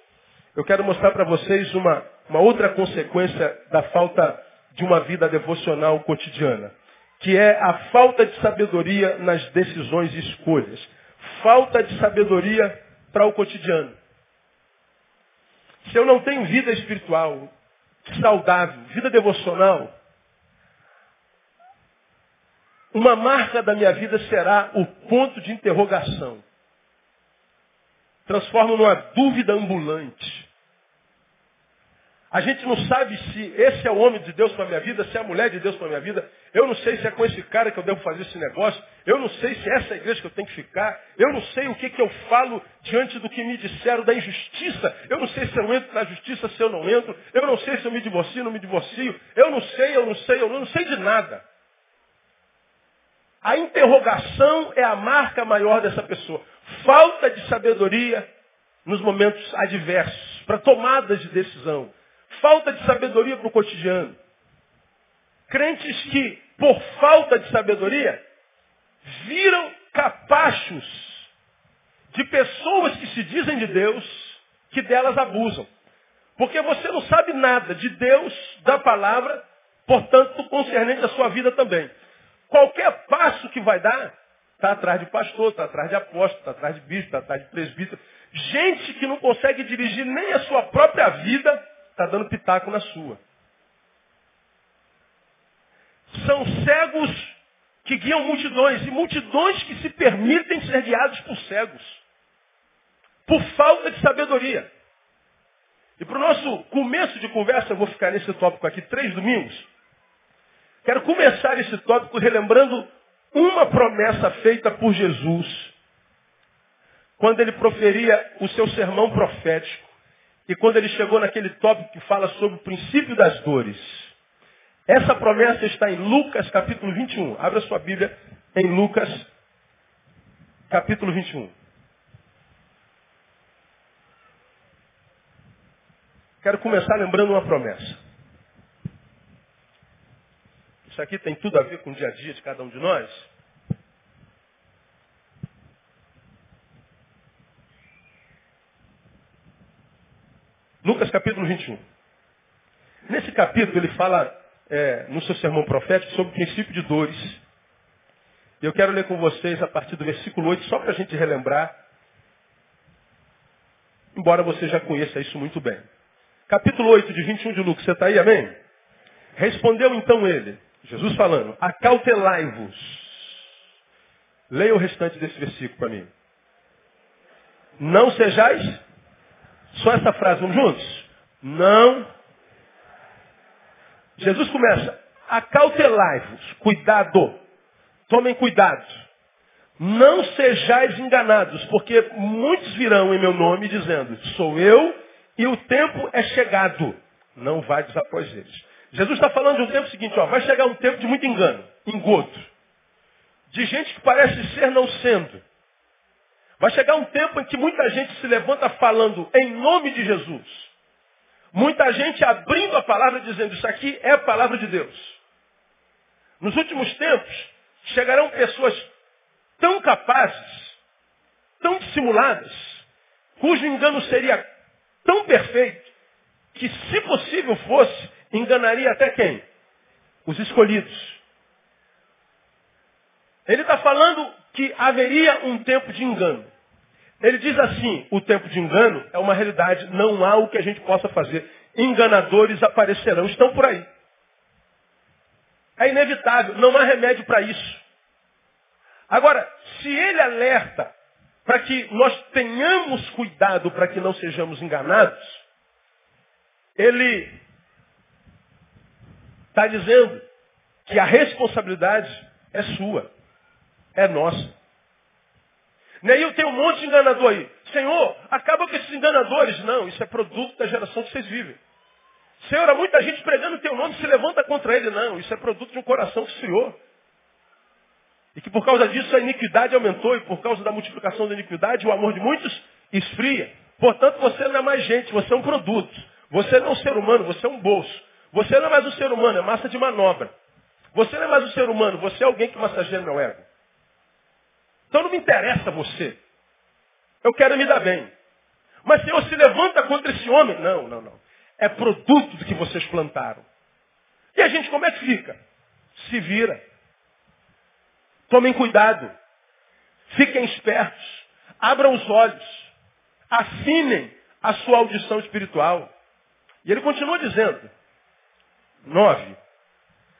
eu 0.55 0.63
quero 0.63 0.83
mostrar 0.83 1.11
para 1.11 1.23
vocês 1.23 1.73
uma, 1.75 2.03
uma 2.29 2.39
outra 2.39 2.69
consequência 2.69 3.57
da 3.71 3.83
falta 3.83 4.43
de 4.73 4.83
uma 4.83 5.01
vida 5.01 5.29
devocional 5.29 5.99
cotidiana, 6.01 6.71
que 7.19 7.37
é 7.37 7.59
a 7.61 7.73
falta 7.91 8.25
de 8.25 8.35
sabedoria 8.41 9.17
nas 9.19 9.45
decisões 9.51 10.13
e 10.13 10.19
escolhas. 10.19 10.89
Falta 11.43 11.83
de 11.83 11.97
sabedoria 11.99 12.79
para 13.13 13.25
o 13.25 13.33
cotidiano. 13.33 13.91
Se 15.91 15.97
eu 15.97 16.05
não 16.05 16.19
tenho 16.21 16.45
vida 16.45 16.71
espiritual 16.71 17.49
saudável, 18.19 18.81
vida 18.93 19.09
devocional, 19.09 20.00
uma 22.93 23.15
marca 23.15 23.63
da 23.63 23.73
minha 23.73 23.93
vida 23.93 24.19
será 24.27 24.71
o 24.73 24.85
ponto 25.07 25.39
de 25.41 25.51
interrogação. 25.51 26.43
Transforma 28.25 28.77
numa 28.77 28.93
dúvida 28.93 29.53
ambulante. 29.53 30.51
A 32.31 32.39
gente 32.39 32.65
não 32.65 32.77
sabe 32.87 33.17
se 33.17 33.53
esse 33.57 33.85
é 33.85 33.91
o 33.91 33.97
homem 33.97 34.21
de 34.21 34.31
Deus 34.31 34.53
para 34.53 34.63
a 34.63 34.67
minha 34.69 34.79
vida, 34.79 35.03
se 35.03 35.17
é 35.17 35.19
a 35.19 35.23
mulher 35.23 35.49
de 35.49 35.59
Deus 35.59 35.75
para 35.75 35.87
a 35.87 35.89
minha 35.89 35.99
vida. 35.99 36.25
Eu 36.53 36.65
não 36.65 36.75
sei 36.75 36.95
se 36.95 37.05
é 37.05 37.11
com 37.11 37.25
esse 37.25 37.43
cara 37.43 37.71
que 37.71 37.77
eu 37.77 37.83
devo 37.83 37.99
fazer 37.99 38.21
esse 38.21 38.37
negócio. 38.37 38.81
Eu 39.05 39.19
não 39.19 39.27
sei 39.27 39.53
se 39.53 39.69
é 39.69 39.75
essa 39.75 39.95
igreja 39.95 40.21
que 40.21 40.27
eu 40.27 40.31
tenho 40.31 40.47
que 40.47 40.53
ficar. 40.53 40.97
Eu 41.17 41.33
não 41.33 41.41
sei 41.47 41.67
o 41.67 41.75
que, 41.75 41.89
que 41.89 42.01
eu 42.01 42.07
falo 42.29 42.63
diante 42.83 43.19
do 43.19 43.29
que 43.29 43.43
me 43.43 43.57
disseram 43.57 44.05
da 44.05 44.13
injustiça. 44.13 44.95
Eu 45.09 45.19
não 45.19 45.27
sei 45.27 45.45
se 45.45 45.57
eu 45.57 45.73
entro 45.73 45.93
na 45.93 46.05
justiça, 46.05 46.47
se 46.47 46.61
eu 46.61 46.69
não 46.69 46.89
entro. 46.89 47.13
Eu 47.33 47.45
não 47.45 47.57
sei 47.57 47.77
se 47.79 47.85
eu 47.85 47.91
me 47.91 47.99
divorcio, 47.99 48.45
não 48.45 48.51
me 48.51 48.59
divorcio. 48.59 49.19
Eu 49.35 49.51
não 49.51 49.61
sei, 49.61 49.97
eu 49.97 50.05
não 50.05 50.15
sei, 50.15 50.41
eu 50.41 50.47
não 50.47 50.65
sei 50.67 50.85
de 50.85 50.97
nada. 50.99 51.50
A 53.41 53.57
interrogação 53.57 54.73
é 54.75 54.83
a 54.83 54.95
marca 54.95 55.43
maior 55.43 55.81
dessa 55.81 56.03
pessoa. 56.03 56.41
Falta 56.85 57.29
de 57.31 57.47
sabedoria 57.47 58.27
nos 58.85 59.01
momentos 59.01 59.53
adversos, 59.55 60.43
para 60.45 60.59
tomadas 60.59 61.19
de 61.19 61.29
decisão. 61.29 61.91
Falta 62.39 62.71
de 62.71 62.85
sabedoria 62.85 63.37
para 63.37 63.47
o 63.47 63.51
cotidiano. 63.51 64.15
Crentes 65.49 66.01
que, 66.03 66.41
por 66.57 66.79
falta 66.99 67.39
de 67.39 67.49
sabedoria, 67.51 68.23
viram 69.25 69.71
capachos 69.91 71.01
de 72.13 72.23
pessoas 72.25 72.95
que 72.97 73.07
se 73.07 73.23
dizem 73.23 73.57
de 73.57 73.67
Deus, 73.67 74.39
que 74.71 74.81
delas 74.81 75.17
abusam. 75.17 75.67
Porque 76.37 76.61
você 76.61 76.87
não 76.89 77.01
sabe 77.03 77.33
nada 77.33 77.75
de 77.75 77.89
Deus, 77.89 78.33
da 78.63 78.79
palavra, 78.79 79.43
portanto, 79.85 80.43
concernente 80.45 81.03
à 81.03 81.09
sua 81.09 81.29
vida 81.29 81.51
também. 81.51 81.89
Qualquer 82.51 82.91
passo 83.07 83.47
que 83.49 83.61
vai 83.61 83.79
dar, 83.79 84.13
está 84.55 84.73
atrás 84.73 84.99
de 84.99 85.05
pastor, 85.05 85.51
está 85.51 85.63
atrás 85.63 85.89
de 85.89 85.95
apóstolo, 85.95 86.39
está 86.39 86.51
atrás 86.51 86.75
de 86.75 86.81
bispo, 86.81 87.05
está 87.05 87.19
atrás 87.19 87.41
de 87.43 87.49
presbítero. 87.49 87.99
Gente 88.33 88.93
que 88.95 89.07
não 89.07 89.17
consegue 89.19 89.63
dirigir 89.63 90.05
nem 90.05 90.33
a 90.33 90.39
sua 90.41 90.63
própria 90.63 91.09
vida, 91.09 91.67
está 91.91 92.07
dando 92.07 92.27
pitaco 92.27 92.69
na 92.69 92.81
sua. 92.81 93.17
São 96.25 96.45
cegos 96.65 97.35
que 97.85 97.95
guiam 97.95 98.21
multidões, 98.23 98.85
e 98.85 98.91
multidões 98.91 99.63
que 99.63 99.75
se 99.75 99.89
permitem 99.91 100.61
ser 100.63 100.81
guiados 100.81 101.21
por 101.21 101.37
cegos. 101.37 102.01
Por 103.25 103.41
falta 103.55 103.91
de 103.91 104.01
sabedoria. 104.01 104.69
E 106.01 106.03
para 106.03 106.17
o 106.17 106.21
nosso 106.21 106.63
começo 106.65 107.17
de 107.19 107.29
conversa, 107.29 107.71
eu 107.71 107.77
vou 107.77 107.87
ficar 107.87 108.11
nesse 108.11 108.33
tópico 108.33 108.67
aqui 108.67 108.81
três 108.81 109.13
domingos. 109.15 109.70
Quero 110.83 111.01
começar 111.01 111.59
esse 111.59 111.77
tópico 111.79 112.17
relembrando 112.17 112.87
uma 113.33 113.67
promessa 113.67 114.31
feita 114.41 114.71
por 114.71 114.93
Jesus 114.93 115.71
quando 117.17 117.39
ele 117.39 117.51
proferia 117.53 118.37
o 118.39 118.47
seu 118.49 118.67
sermão 118.69 119.11
profético 119.11 119.89
e 120.49 120.55
quando 120.55 120.77
ele 120.77 120.89
chegou 120.89 121.19
naquele 121.19 121.49
tópico 121.51 121.91
que 121.91 121.99
fala 122.01 122.27
sobre 122.29 122.55
o 122.55 122.63
princípio 122.63 123.15
das 123.15 123.39
dores. 123.41 123.77
Essa 124.87 125.13
promessa 125.15 125.65
está 125.67 125.91
em 125.91 125.97
Lucas 125.97 126.49
capítulo 126.49 126.91
21. 126.93 127.37
Abra 127.39 127.61
sua 127.61 127.77
Bíblia 127.77 128.17
em 128.55 128.75
Lucas 128.75 129.07
capítulo 130.69 131.13
21. 131.13 131.49
Quero 136.41 136.57
começar 136.57 136.95
lembrando 136.95 137.33
uma 137.33 137.43
promessa. 137.43 138.10
Isso 140.91 141.01
aqui 141.01 141.17
tem 141.19 141.35
tudo 141.35 141.57
a 141.57 141.63
ver 141.63 141.77
com 141.79 141.91
o 141.91 141.95
dia 141.95 142.09
a 142.09 142.11
dia 142.11 142.33
de 142.33 142.41
cada 142.41 142.61
um 142.61 142.67
de 142.67 142.77
nós. 142.77 143.09
Lucas 150.83 151.09
capítulo 151.09 151.47
21. 151.47 151.79
Nesse 153.09 153.31
capítulo 153.31 153.77
ele 153.77 153.87
fala 153.93 154.37
é, 154.69 155.05
no 155.07 155.21
seu 155.21 155.35
sermão 155.35 155.63
profético 155.63 156.11
sobre 156.11 156.31
o 156.31 156.35
princípio 156.35 156.73
de 156.73 156.81
dores. 156.81 157.41
Eu 158.61 158.73
quero 158.73 158.91
ler 158.91 159.05
com 159.05 159.17
vocês 159.17 159.63
a 159.63 159.67
partir 159.67 159.95
do 159.95 160.03
versículo 160.03 160.49
8, 160.49 160.63
só 160.65 160.77
para 160.77 160.91
a 160.91 160.93
gente 160.93 161.15
relembrar, 161.15 161.73
embora 164.17 164.43
você 164.43 164.67
já 164.67 164.81
conheça 164.81 165.21
isso 165.21 165.39
muito 165.39 165.61
bem. 165.61 165.81
Capítulo 166.49 166.89
8 166.89 167.13
de 167.13 167.23
21 167.23 167.53
de 167.53 167.61
Lucas, 167.61 167.85
você 167.85 167.93
está 167.93 168.07
aí, 168.07 168.19
amém? 168.19 168.53
Respondeu 169.35 169.95
então 169.95 170.27
ele, 170.27 170.59
Jesus 170.91 171.15
falando, 171.15 171.57
acautelai-vos. 171.59 173.01
Leia 174.49 174.75
o 174.75 174.77
restante 174.77 175.17
desse 175.17 175.39
versículo 175.39 175.79
para 175.79 175.89
mim. 175.89 176.07
Não 177.79 178.11
sejais, 178.11 178.79
só 179.75 179.93
essa 179.93 180.13
frase, 180.13 180.41
vamos 180.41 180.55
juntos? 180.55 181.05
Não 181.41 182.05
Jesus 184.17 184.49
começa, 184.49 184.99
acautelai-vos, 185.29 186.53
cuidado, 186.59 187.33
tomem 188.07 188.35
cuidado. 188.35 188.85
Não 189.79 190.23
sejais 190.23 190.99
enganados, 190.99 191.63
porque 191.65 191.99
muitos 192.13 192.73
virão 192.75 193.15
em 193.15 193.19
meu 193.19 193.33
nome 193.33 193.67
dizendo, 193.67 194.15
sou 194.35 194.59
eu 194.59 194.95
e 195.39 195.47
o 195.47 195.57
tempo 195.57 196.09
é 196.13 196.21
chegado. 196.21 196.95
Não 197.35 197.61
vai 197.61 197.83
após 197.95 198.31
eles. 198.31 198.70
Jesus 198.93 199.17
está 199.17 199.29
falando 199.29 199.57
de 199.57 199.63
um 199.63 199.71
tempo 199.71 199.89
seguinte, 199.89 200.19
ó, 200.19 200.25
vai 200.25 200.41
chegar 200.41 200.65
um 200.65 200.75
tempo 200.75 200.97
de 200.97 201.07
muito 201.07 201.25
engano, 201.25 201.63
engodo. 201.85 202.51
De 203.49 203.65
gente 203.65 203.93
que 203.93 204.01
parece 204.01 204.43
ser 204.53 204.71
não 204.71 204.87
sendo. 204.87 205.41
Vai 206.59 206.71
chegar 206.71 206.95
um 206.95 207.05
tempo 207.05 207.39
em 207.39 207.45
que 207.45 207.57
muita 207.57 207.89
gente 207.89 208.13
se 208.19 208.27
levanta 208.27 208.69
falando 208.71 209.29
em 209.33 209.51
nome 209.51 209.91
de 209.91 210.05
Jesus. 210.05 210.71
Muita 211.53 211.91
gente 211.91 212.23
abrindo 212.23 212.77
a 212.77 212.83
palavra 212.83 213.21
dizendo 213.21 213.53
isso 213.53 213.67
aqui 213.67 213.99
é 214.03 214.11
a 214.11 214.19
palavra 214.19 214.57
de 214.57 214.67
Deus. 214.67 215.21
Nos 216.39 216.55
últimos 216.55 216.93
tempos, 216.95 217.49
chegarão 217.85 218.29
pessoas 218.29 218.91
tão 219.59 219.81
capazes, 219.81 220.77
tão 221.61 221.77
dissimuladas, 221.79 222.51
cujo 223.39 223.65
engano 223.65 224.01
seria 224.03 224.45
tão 225.03 225.25
perfeito, 225.25 225.91
que 226.53 226.69
se 226.69 227.01
possível 227.01 227.55
fosse, 227.55 228.09
enganaria 228.33 228.91
até 228.91 229.09
quem? 229.09 229.43
Os 230.25 230.37
escolhidos. 230.39 231.21
Ele 233.47 233.61
está 233.61 233.77
falando 233.79 234.33
que 234.53 234.73
haveria 234.77 235.45
um 235.45 235.63
tempo 235.63 235.91
de 235.91 236.03
engano. 236.03 236.45
Ele 237.21 237.37
diz 237.37 237.57
assim, 237.59 238.07
o 238.09 238.19
tempo 238.21 238.47
de 238.49 238.59
engano 238.59 239.07
é 239.13 239.17
uma 239.17 239.33
realidade, 239.33 239.85
não 239.93 240.23
há 240.25 240.35
o 240.37 240.47
que 240.47 240.57
a 240.57 240.61
gente 240.61 240.79
possa 240.81 241.07
fazer. 241.09 241.49
Enganadores 241.75 242.61
aparecerão, 242.63 243.25
estão 243.27 243.53
por 243.53 243.65
aí. 243.65 243.85
É 245.77 245.89
inevitável, 245.89 246.55
não 246.55 246.75
há 246.77 246.83
remédio 246.83 247.25
para 247.25 247.41
isso. 247.41 247.81
Agora, 249.07 249.47
se 249.81 249.89
ele 249.89 250.21
alerta 250.21 250.91
para 251.43 251.59
que 251.59 251.87
nós 251.91 252.23
tenhamos 252.31 253.09
cuidado 253.11 253.69
para 253.71 253.87
que 253.87 253.99
não 253.99 254.13
sejamos 254.13 254.61
enganados, 254.61 255.41
ele 256.77 257.29
está 259.51 259.67
dizendo 259.67 260.21
que 260.85 260.97
a 260.97 261.05
responsabilidade 261.05 262.27
é 262.53 262.63
sua, 262.63 263.11
é 263.93 264.07
nossa. 264.07 264.61
E 266.03 266.07
eu 266.07 266.33
tenho 266.33 266.47
um 266.47 266.53
monte 266.53 266.79
de 266.79 266.87
enganador 266.87 267.29
aí. 267.29 267.49
Senhor, 267.71 268.17
acaba 268.31 268.67
com 268.67 268.75
esses 268.75 268.91
enganadores. 268.91 269.63
Não, 269.63 269.87
isso 269.87 270.01
é 270.01 270.05
produto 270.07 270.57
da 270.57 270.65
geração 270.65 271.03
que 271.03 271.11
vocês 271.11 271.27
vivem. 271.27 271.55
Senhor, 272.49 272.67
há 272.67 272.73
muita 272.73 273.01
gente 273.03 273.21
pregando 273.21 273.57
o 273.57 273.59
teu 273.59 273.75
nome 273.75 273.93
se 273.95 274.07
levanta 274.07 274.43
contra 274.45 274.75
ele. 274.75 274.89
Não, 274.89 275.19
isso 275.19 275.31
é 275.31 275.37
produto 275.37 275.71
de 275.71 275.77
um 275.77 275.83
coração 275.83 276.25
que 276.25 276.31
esfriou. 276.31 276.79
E 278.35 278.41
que 278.41 278.49
por 278.49 278.65
causa 278.65 278.87
disso 278.87 279.15
a 279.15 279.19
iniquidade 279.19 279.75
aumentou 279.75 280.15
e 280.15 280.21
por 280.21 280.41
causa 280.41 280.63
da 280.63 280.71
multiplicação 280.71 281.27
da 281.27 281.35
iniquidade 281.35 281.85
o 281.85 281.91
amor 281.91 282.13
de 282.13 282.19
muitos 282.19 282.63
esfria. 282.91 283.53
Portanto, 283.77 284.19
você 284.19 284.47
não 284.47 284.59
é 284.59 284.61
mais 284.61 284.83
gente, 284.85 285.11
você 285.11 285.31
é 285.31 285.35
um 285.35 285.41
produto. 285.41 285.93
Você 286.31 286.59
não 286.59 286.67
é 286.67 286.71
um 286.71 286.75
ser 286.77 286.97
humano, 286.97 287.25
você 287.25 287.45
é 287.45 287.49
um 287.49 287.59
bolso. 287.59 288.03
Você 288.31 288.59
não 288.59 288.67
é 288.67 288.69
mais 288.69 288.85
um 288.85 288.91
ser 288.93 289.11
humano, 289.11 289.39
é 289.39 289.41
massa 289.41 289.67
de 289.67 289.77
manobra. 289.77 290.33
Você 290.93 291.15
não 291.17 291.23
é 291.23 291.27
mais 291.27 291.43
um 291.45 291.51
ser 291.51 291.69
humano, 291.69 291.97
você 291.97 292.23
é 292.23 292.27
alguém 292.27 292.49
que 292.49 292.57
massageia 292.57 293.01
meu 293.01 293.19
ego. 293.19 293.41
Então 294.89 295.03
não 295.03 295.09
me 295.09 295.17
interessa 295.17 295.71
você. 295.71 296.17
Eu 297.23 297.33
quero 297.33 297.57
me 297.57 297.65
dar 297.65 297.79
bem. 297.79 298.11
Mas 298.83 299.01
Senhor, 299.03 299.23
se 299.23 299.35
levanta 299.35 299.83
contra 299.83 300.11
esse 300.11 300.29
homem. 300.29 300.59
Não, 300.59 300.87
não, 300.87 301.01
não. 301.01 301.19
É 301.57 301.69
produto 301.69 302.37
do 302.37 302.45
que 302.45 302.53
vocês 302.55 302.85
plantaram. 302.87 303.45
E 304.35 304.41
a 304.41 304.47
gente 304.47 304.69
como 304.69 304.85
é 304.85 304.91
que 304.91 305.05
fica? 305.05 305.37
Se 306.09 306.19
vira. 306.19 306.61
Tomem 308.29 308.53
cuidado. 308.53 309.09
Fiquem 310.15 310.45
espertos. 310.45 311.25
Abram 311.59 311.93
os 311.93 312.09
olhos. 312.09 312.71
Afinem 313.29 314.13
a 314.41 314.53
sua 314.55 314.79
audição 314.79 315.19
espiritual. 315.19 315.89
E 316.65 316.71
ele 316.71 316.81
continua 316.81 317.19
dizendo. 317.19 317.69
Nove. 318.85 319.35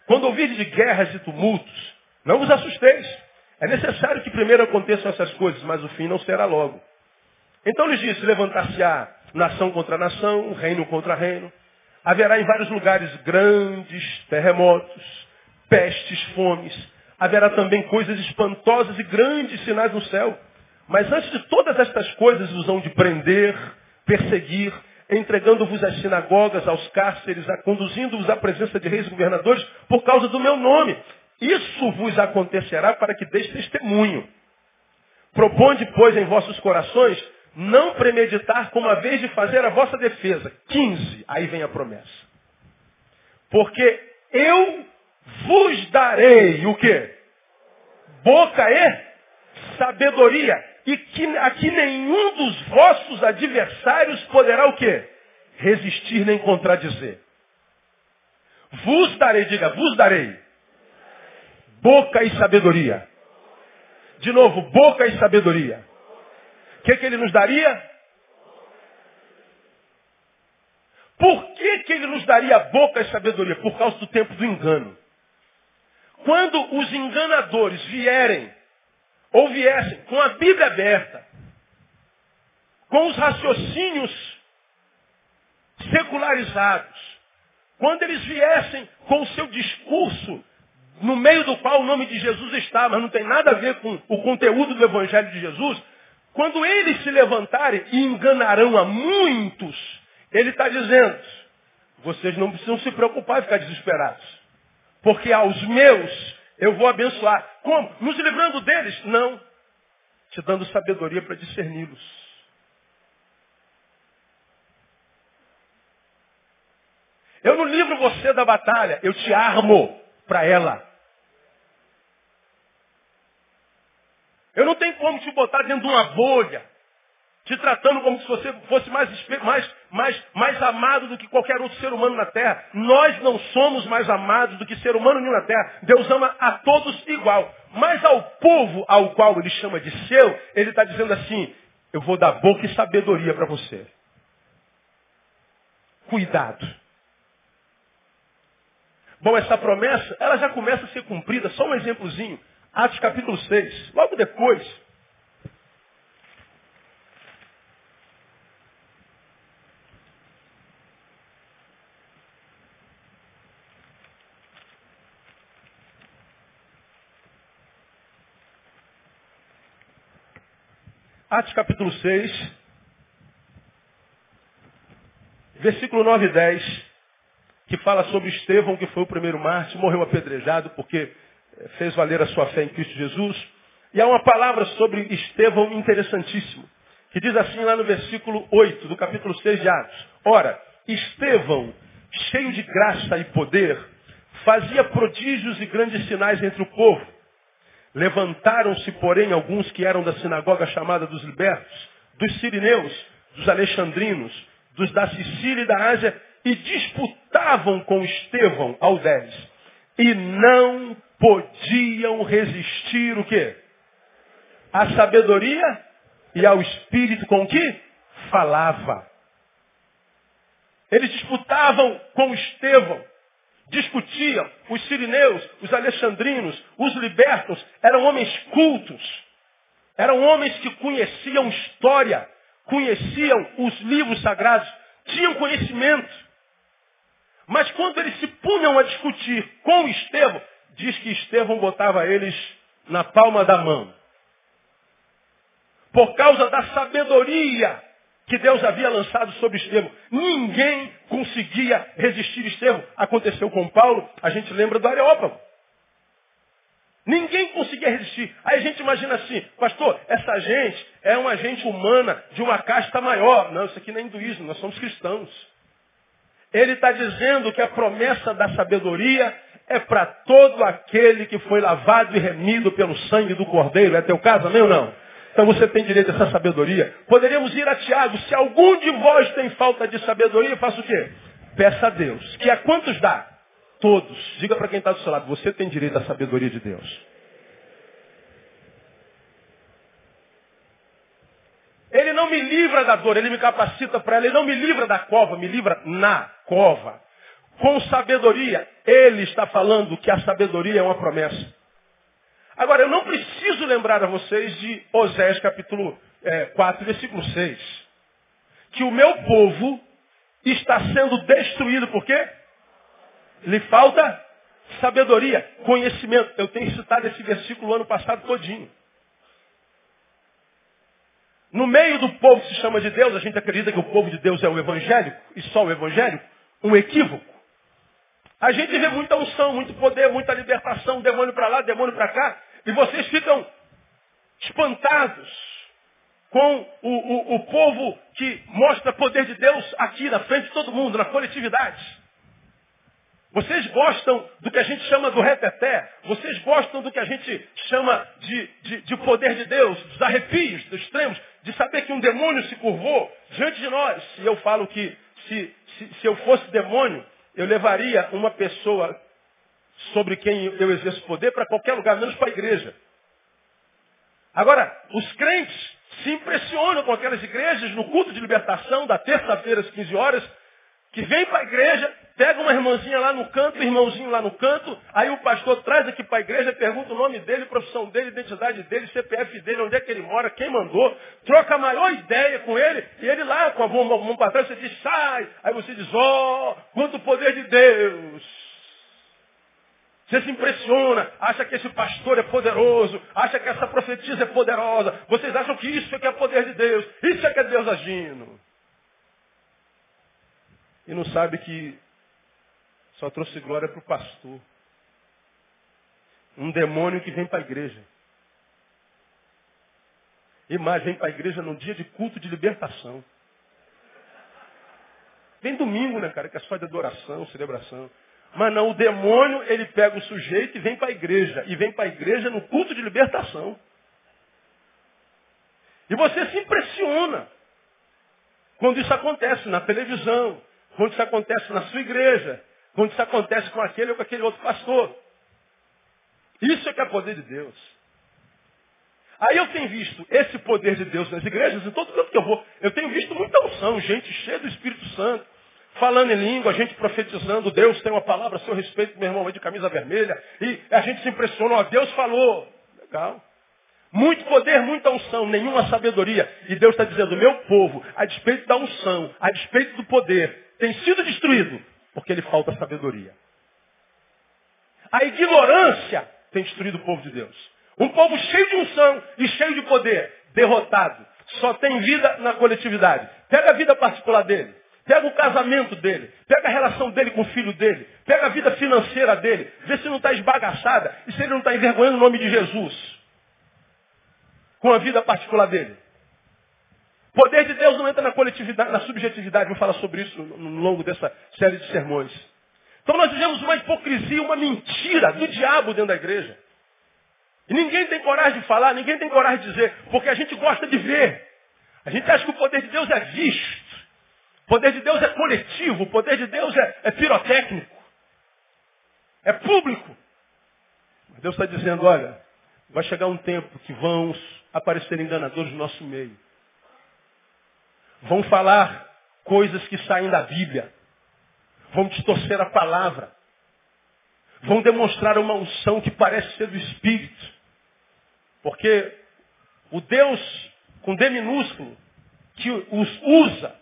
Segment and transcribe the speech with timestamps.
[0.07, 3.07] Quando ouvirem de guerras e tumultos, não vos assusteis
[3.61, 6.81] é necessário que primeiro aconteçam essas coisas, mas o fim não será logo.
[7.63, 11.53] Então lhes disse, levantar-se-á nação contra nação, reino contra reino.
[12.03, 15.27] Haverá em vários lugares grandes terremotos,
[15.69, 16.75] pestes, fomes.
[17.19, 20.35] Haverá também coisas espantosas e grandes sinais no céu.
[20.87, 23.55] Mas antes de todas estas coisas os hão de prender,
[24.07, 24.73] perseguir,
[25.11, 30.39] entregando-vos às sinagogas, aos cárceres, conduzindo-vos à presença de reis e governadores por causa do
[30.39, 30.97] meu nome.
[31.41, 34.27] Isso vos acontecerá para que deis testemunho.
[35.33, 37.21] Proponde, pois, em vossos corações
[37.55, 40.51] não premeditar como a vez de fazer a vossa defesa.
[40.69, 41.25] 15.
[41.27, 42.07] Aí vem a promessa.
[43.49, 43.99] Porque
[44.31, 44.85] eu
[45.45, 47.15] vos darei o quê?
[48.23, 49.11] Boca e
[49.77, 50.70] sabedoria.
[50.85, 55.09] E que aqui nenhum dos vossos adversários poderá o quê?
[55.57, 57.19] Resistir nem contradizer.
[58.83, 60.41] Vos darei, diga, vos darei
[61.81, 63.07] boca e sabedoria.
[64.19, 65.83] De novo, boca e sabedoria.
[66.79, 67.91] O que, que ele nos daria?
[71.17, 73.55] Por que, que ele nos daria boca e sabedoria?
[73.57, 74.97] Por causa do tempo do engano.
[76.23, 78.51] Quando os enganadores vierem,
[79.33, 81.25] ou viessem com a Bíblia aberta,
[82.89, 84.41] com os raciocínios
[85.89, 87.19] secularizados,
[87.77, 90.43] quando eles viessem com o seu discurso
[91.01, 93.75] no meio do qual o nome de Jesus está, mas não tem nada a ver
[93.75, 95.81] com o conteúdo do Evangelho de Jesus,
[96.33, 101.19] Quando eles se levantarem e enganarão a muitos, ele está dizendo,
[102.03, 104.23] vocês não precisam se preocupar e ficar desesperados.
[105.01, 107.59] Porque aos meus eu vou abençoar.
[107.63, 107.95] Como?
[108.01, 109.05] Nos livrando deles?
[109.05, 109.41] Não.
[110.29, 112.21] Te dando sabedoria para discerni-los.
[117.43, 120.87] Eu não livro você da batalha, eu te armo para ela.
[124.53, 126.63] Eu não tenho como te botar dentro de uma bolha,
[127.45, 131.77] te tratando como se você fosse mais, mais, mais, mais amado do que qualquer outro
[131.79, 132.63] ser humano na terra.
[132.73, 135.73] Nós não somos mais amados do que ser humano nenhum na terra.
[135.83, 137.53] Deus ama a todos igual.
[137.73, 141.53] Mas ao povo ao qual ele chama de seu, ele está dizendo assim,
[141.93, 143.85] eu vou dar boca e sabedoria para você.
[146.07, 146.67] Cuidado.
[149.21, 151.49] Bom, essa promessa, ela já começa a ser cumprida.
[151.51, 152.39] Só um exemplozinho.
[152.73, 153.93] Atos capítulo 6.
[153.93, 154.80] Logo depois.
[171.31, 172.51] Atos capítulo 6,
[175.61, 176.85] versículo 9 e 10
[177.67, 182.21] que fala sobre Estevão, que foi o primeiro mártir, morreu apedrejado porque eh, fez valer
[182.21, 183.47] a sua fé em Cristo Jesus.
[183.93, 186.69] E há uma palavra sobre Estevão interessantíssimo,
[187.13, 190.07] que diz assim lá no versículo 8 do capítulo 6 de Atos.
[190.25, 191.73] Ora, Estevão,
[192.11, 193.79] cheio de graça e poder,
[194.43, 197.20] fazia prodígios e grandes sinais entre o povo.
[197.93, 203.05] Levantaram-se, porém, alguns que eram da sinagoga chamada dos libertos, dos sirineus,
[203.35, 209.49] dos alexandrinos, dos da Sicília e da Ásia, e disputavam com Estevão ao 10.
[209.99, 213.55] E não podiam resistir o quê?
[214.73, 215.85] A sabedoria
[216.33, 217.75] e ao espírito com que
[218.29, 219.05] falava.
[220.89, 223.03] Eles disputavam com Estevão,
[223.71, 229.23] discutiam, os sirineus, os alexandrinos, os libertos, eram homens cultos,
[229.97, 232.29] eram homens que conheciam história,
[232.65, 234.67] conheciam os livros sagrados,
[235.05, 236.09] tinham conhecimento.
[237.47, 240.41] Mas quando eles se punham a discutir com Estevão,
[240.75, 242.35] diz que Estevão botava eles
[242.87, 243.93] na palma da mão.
[245.93, 247.90] Por causa da sabedoria
[248.31, 249.91] que Deus havia lançado sobre Estevão.
[250.09, 252.81] Ninguém conseguia resistir Estevão.
[252.95, 255.37] Aconteceu com Paulo, a gente lembra do Areópago.
[257.05, 258.33] Ninguém conseguia resistir.
[258.45, 263.01] Aí a gente imagina assim, pastor, essa gente é uma gente humana de uma casta
[263.01, 263.51] maior.
[263.51, 265.29] Não, isso aqui não é hinduísmo, nós somos cristãos.
[266.53, 269.35] Ele está dizendo que a promessa da sabedoria
[269.67, 273.97] é para todo aquele que foi lavado e remido pelo sangue do Cordeiro.
[273.97, 275.00] É teu caso, amém ou não?
[275.31, 276.93] Então você tem direito a essa sabedoria.
[277.07, 278.17] Poderíamos ir a Tiago.
[278.17, 281.11] Se algum de vós tem falta de sabedoria, faça o quê?
[281.55, 282.37] Peça a Deus.
[282.37, 283.27] Que a quantos dá?
[283.79, 284.17] Todos.
[284.39, 287.11] Diga para quem está do seu lado, você tem direito à sabedoria de Deus.
[291.91, 294.25] Ele não me livra da dor, ele me capacita para ela.
[294.25, 297.01] Ele não me livra da cova, me livra na cova.
[297.59, 301.60] Com sabedoria, ele está falando que a sabedoria é uma promessa.
[302.57, 307.87] Agora, eu não preciso lembrar a vocês de Osés capítulo é, 4, versículo 6.
[308.73, 309.79] Que o meu povo
[310.45, 312.29] está sendo destruído, por quê?
[313.43, 314.25] Lhe falta
[314.79, 316.31] sabedoria, conhecimento.
[316.37, 318.69] Eu tenho citado esse versículo ano passado todinho.
[321.51, 324.09] No meio do povo que se chama de Deus, a gente acredita que o povo
[324.09, 326.23] de Deus é o evangélico, e só o evangélico,
[326.63, 327.25] um equívoco.
[328.41, 332.41] A gente vê muita unção, muito poder, muita libertação, demônio para lá, demônio para cá,
[332.65, 333.45] e vocês ficam
[334.41, 335.51] espantados
[336.31, 340.71] com o, o, o povo que mostra poder de Deus aqui na frente de todo
[340.71, 342.01] mundo, na coletividade.
[343.33, 345.89] Vocês gostam do que a gente chama do reteté.
[346.03, 350.63] Vocês gostam do que a gente chama de, de, de, poder de Deus, dos arrepios,
[350.65, 354.03] dos extremos, de saber que um demônio se curvou diante de nós.
[354.17, 358.99] E eu falo que se, se, se eu fosse demônio, eu levaria uma pessoa
[359.93, 362.75] sobre quem eu exerço poder para qualquer lugar, menos para a igreja.
[364.33, 369.69] Agora, os crentes se impressionam com aquelas igrejas no culto de libertação da terça-feira às
[369.71, 370.23] 15 horas,
[370.93, 374.29] que vem para a igreja, pega uma irmãzinha lá no canto, um irmãozinho lá no
[374.29, 378.09] canto, aí o pastor traz aqui para a igreja, pergunta o nome dele, profissão dele,
[378.09, 382.37] identidade dele, CPF dele, onde é que ele mora, quem mandou, troca a maior ideia
[382.41, 385.51] com ele, e ele lá com a mão, mão para trás, você diz, sai, aí
[385.51, 388.51] você diz, ó, oh, quanto poder de Deus.
[390.07, 394.93] Você se impressiona, acha que esse pastor é poderoso, acha que essa profetisa é poderosa.
[395.07, 397.67] Vocês acham que isso é que é poder de Deus, isso é que é Deus
[397.67, 398.39] agindo.
[400.87, 401.79] E não sabe que
[403.01, 404.39] só trouxe glória para o pastor.
[406.37, 407.83] Um demônio que vem para a igreja.
[410.47, 413.03] E mais, vem para a igreja num dia de culto de libertação.
[415.41, 417.89] Vem domingo, né, cara, que é só de adoração, celebração.
[418.35, 421.43] Mas não, o demônio, ele pega o sujeito e vem para a igreja.
[421.47, 423.59] E vem para a igreja no culto de libertação.
[425.89, 427.27] E você se impressiona
[428.57, 430.39] quando isso acontece na televisão,
[430.75, 434.41] quando isso acontece na sua igreja, quando isso acontece com aquele ou com aquele outro
[434.41, 434.95] pastor.
[436.41, 437.55] Isso é que é poder de Deus.
[439.19, 442.23] Aí eu tenho visto esse poder de Deus nas igrejas, em todo lugar que eu
[442.23, 445.23] vou, eu tenho visto muita unção, gente cheia do Espírito Santo,
[445.75, 449.29] falando em língua, a gente profetizando, Deus tem uma palavra a seu respeito, meu irmão,
[449.29, 452.51] de camisa vermelha, e a gente se impressiona, ó, Deus falou.
[452.81, 453.23] Legal.
[453.91, 456.27] Muito poder, muita unção, nenhuma sabedoria.
[456.49, 460.73] E Deus está dizendo, meu povo, a despeito da unção, a despeito do poder, tem
[460.75, 461.61] sido destruído,
[461.93, 463.13] porque lhe falta sabedoria.
[464.91, 467.51] A ignorância tem destruído o povo de Deus.
[467.79, 471.05] Um povo cheio de unção e cheio de poder, derrotado.
[471.39, 473.09] Só tem vida na coletividade.
[473.29, 474.53] Pega a vida particular dele.
[474.83, 478.51] Pega o casamento dele, pega a relação dele com o filho dele, pega a vida
[478.51, 482.17] financeira dele, vê se não está esbagaçada e se ele não está envergonhando o nome
[482.17, 482.99] de Jesus
[484.59, 485.77] com a vida particular dele.
[487.13, 490.83] Poder de Deus não entra na coletividade, na subjetividade, vou falar sobre isso no longo
[490.83, 492.11] dessa série de sermões.
[492.83, 496.37] Então nós vivemos uma hipocrisia, uma mentira do diabo dentro da igreja.
[497.49, 500.65] E ninguém tem coragem de falar, ninguém tem coragem de dizer, porque a gente gosta
[500.67, 501.27] de ver.
[501.83, 503.75] A gente acha que o poder de Deus é visto.
[504.45, 507.75] O poder de Deus é coletivo, o poder de Deus é, é pirotécnico.
[509.25, 509.97] É público.
[511.09, 512.17] Mas Deus está dizendo, olha,
[512.69, 514.15] vai chegar um tempo que vão
[514.53, 516.17] aparecer enganadores no nosso meio.
[518.03, 518.89] Vão falar
[519.23, 520.71] coisas que saem da Bíblia.
[521.73, 523.11] Vão distorcer a palavra.
[524.43, 527.31] Vão demonstrar uma unção que parece ser do Espírito.
[528.41, 528.97] Porque
[529.71, 531.77] o Deus com D minúsculo,
[532.35, 533.55] que os usa,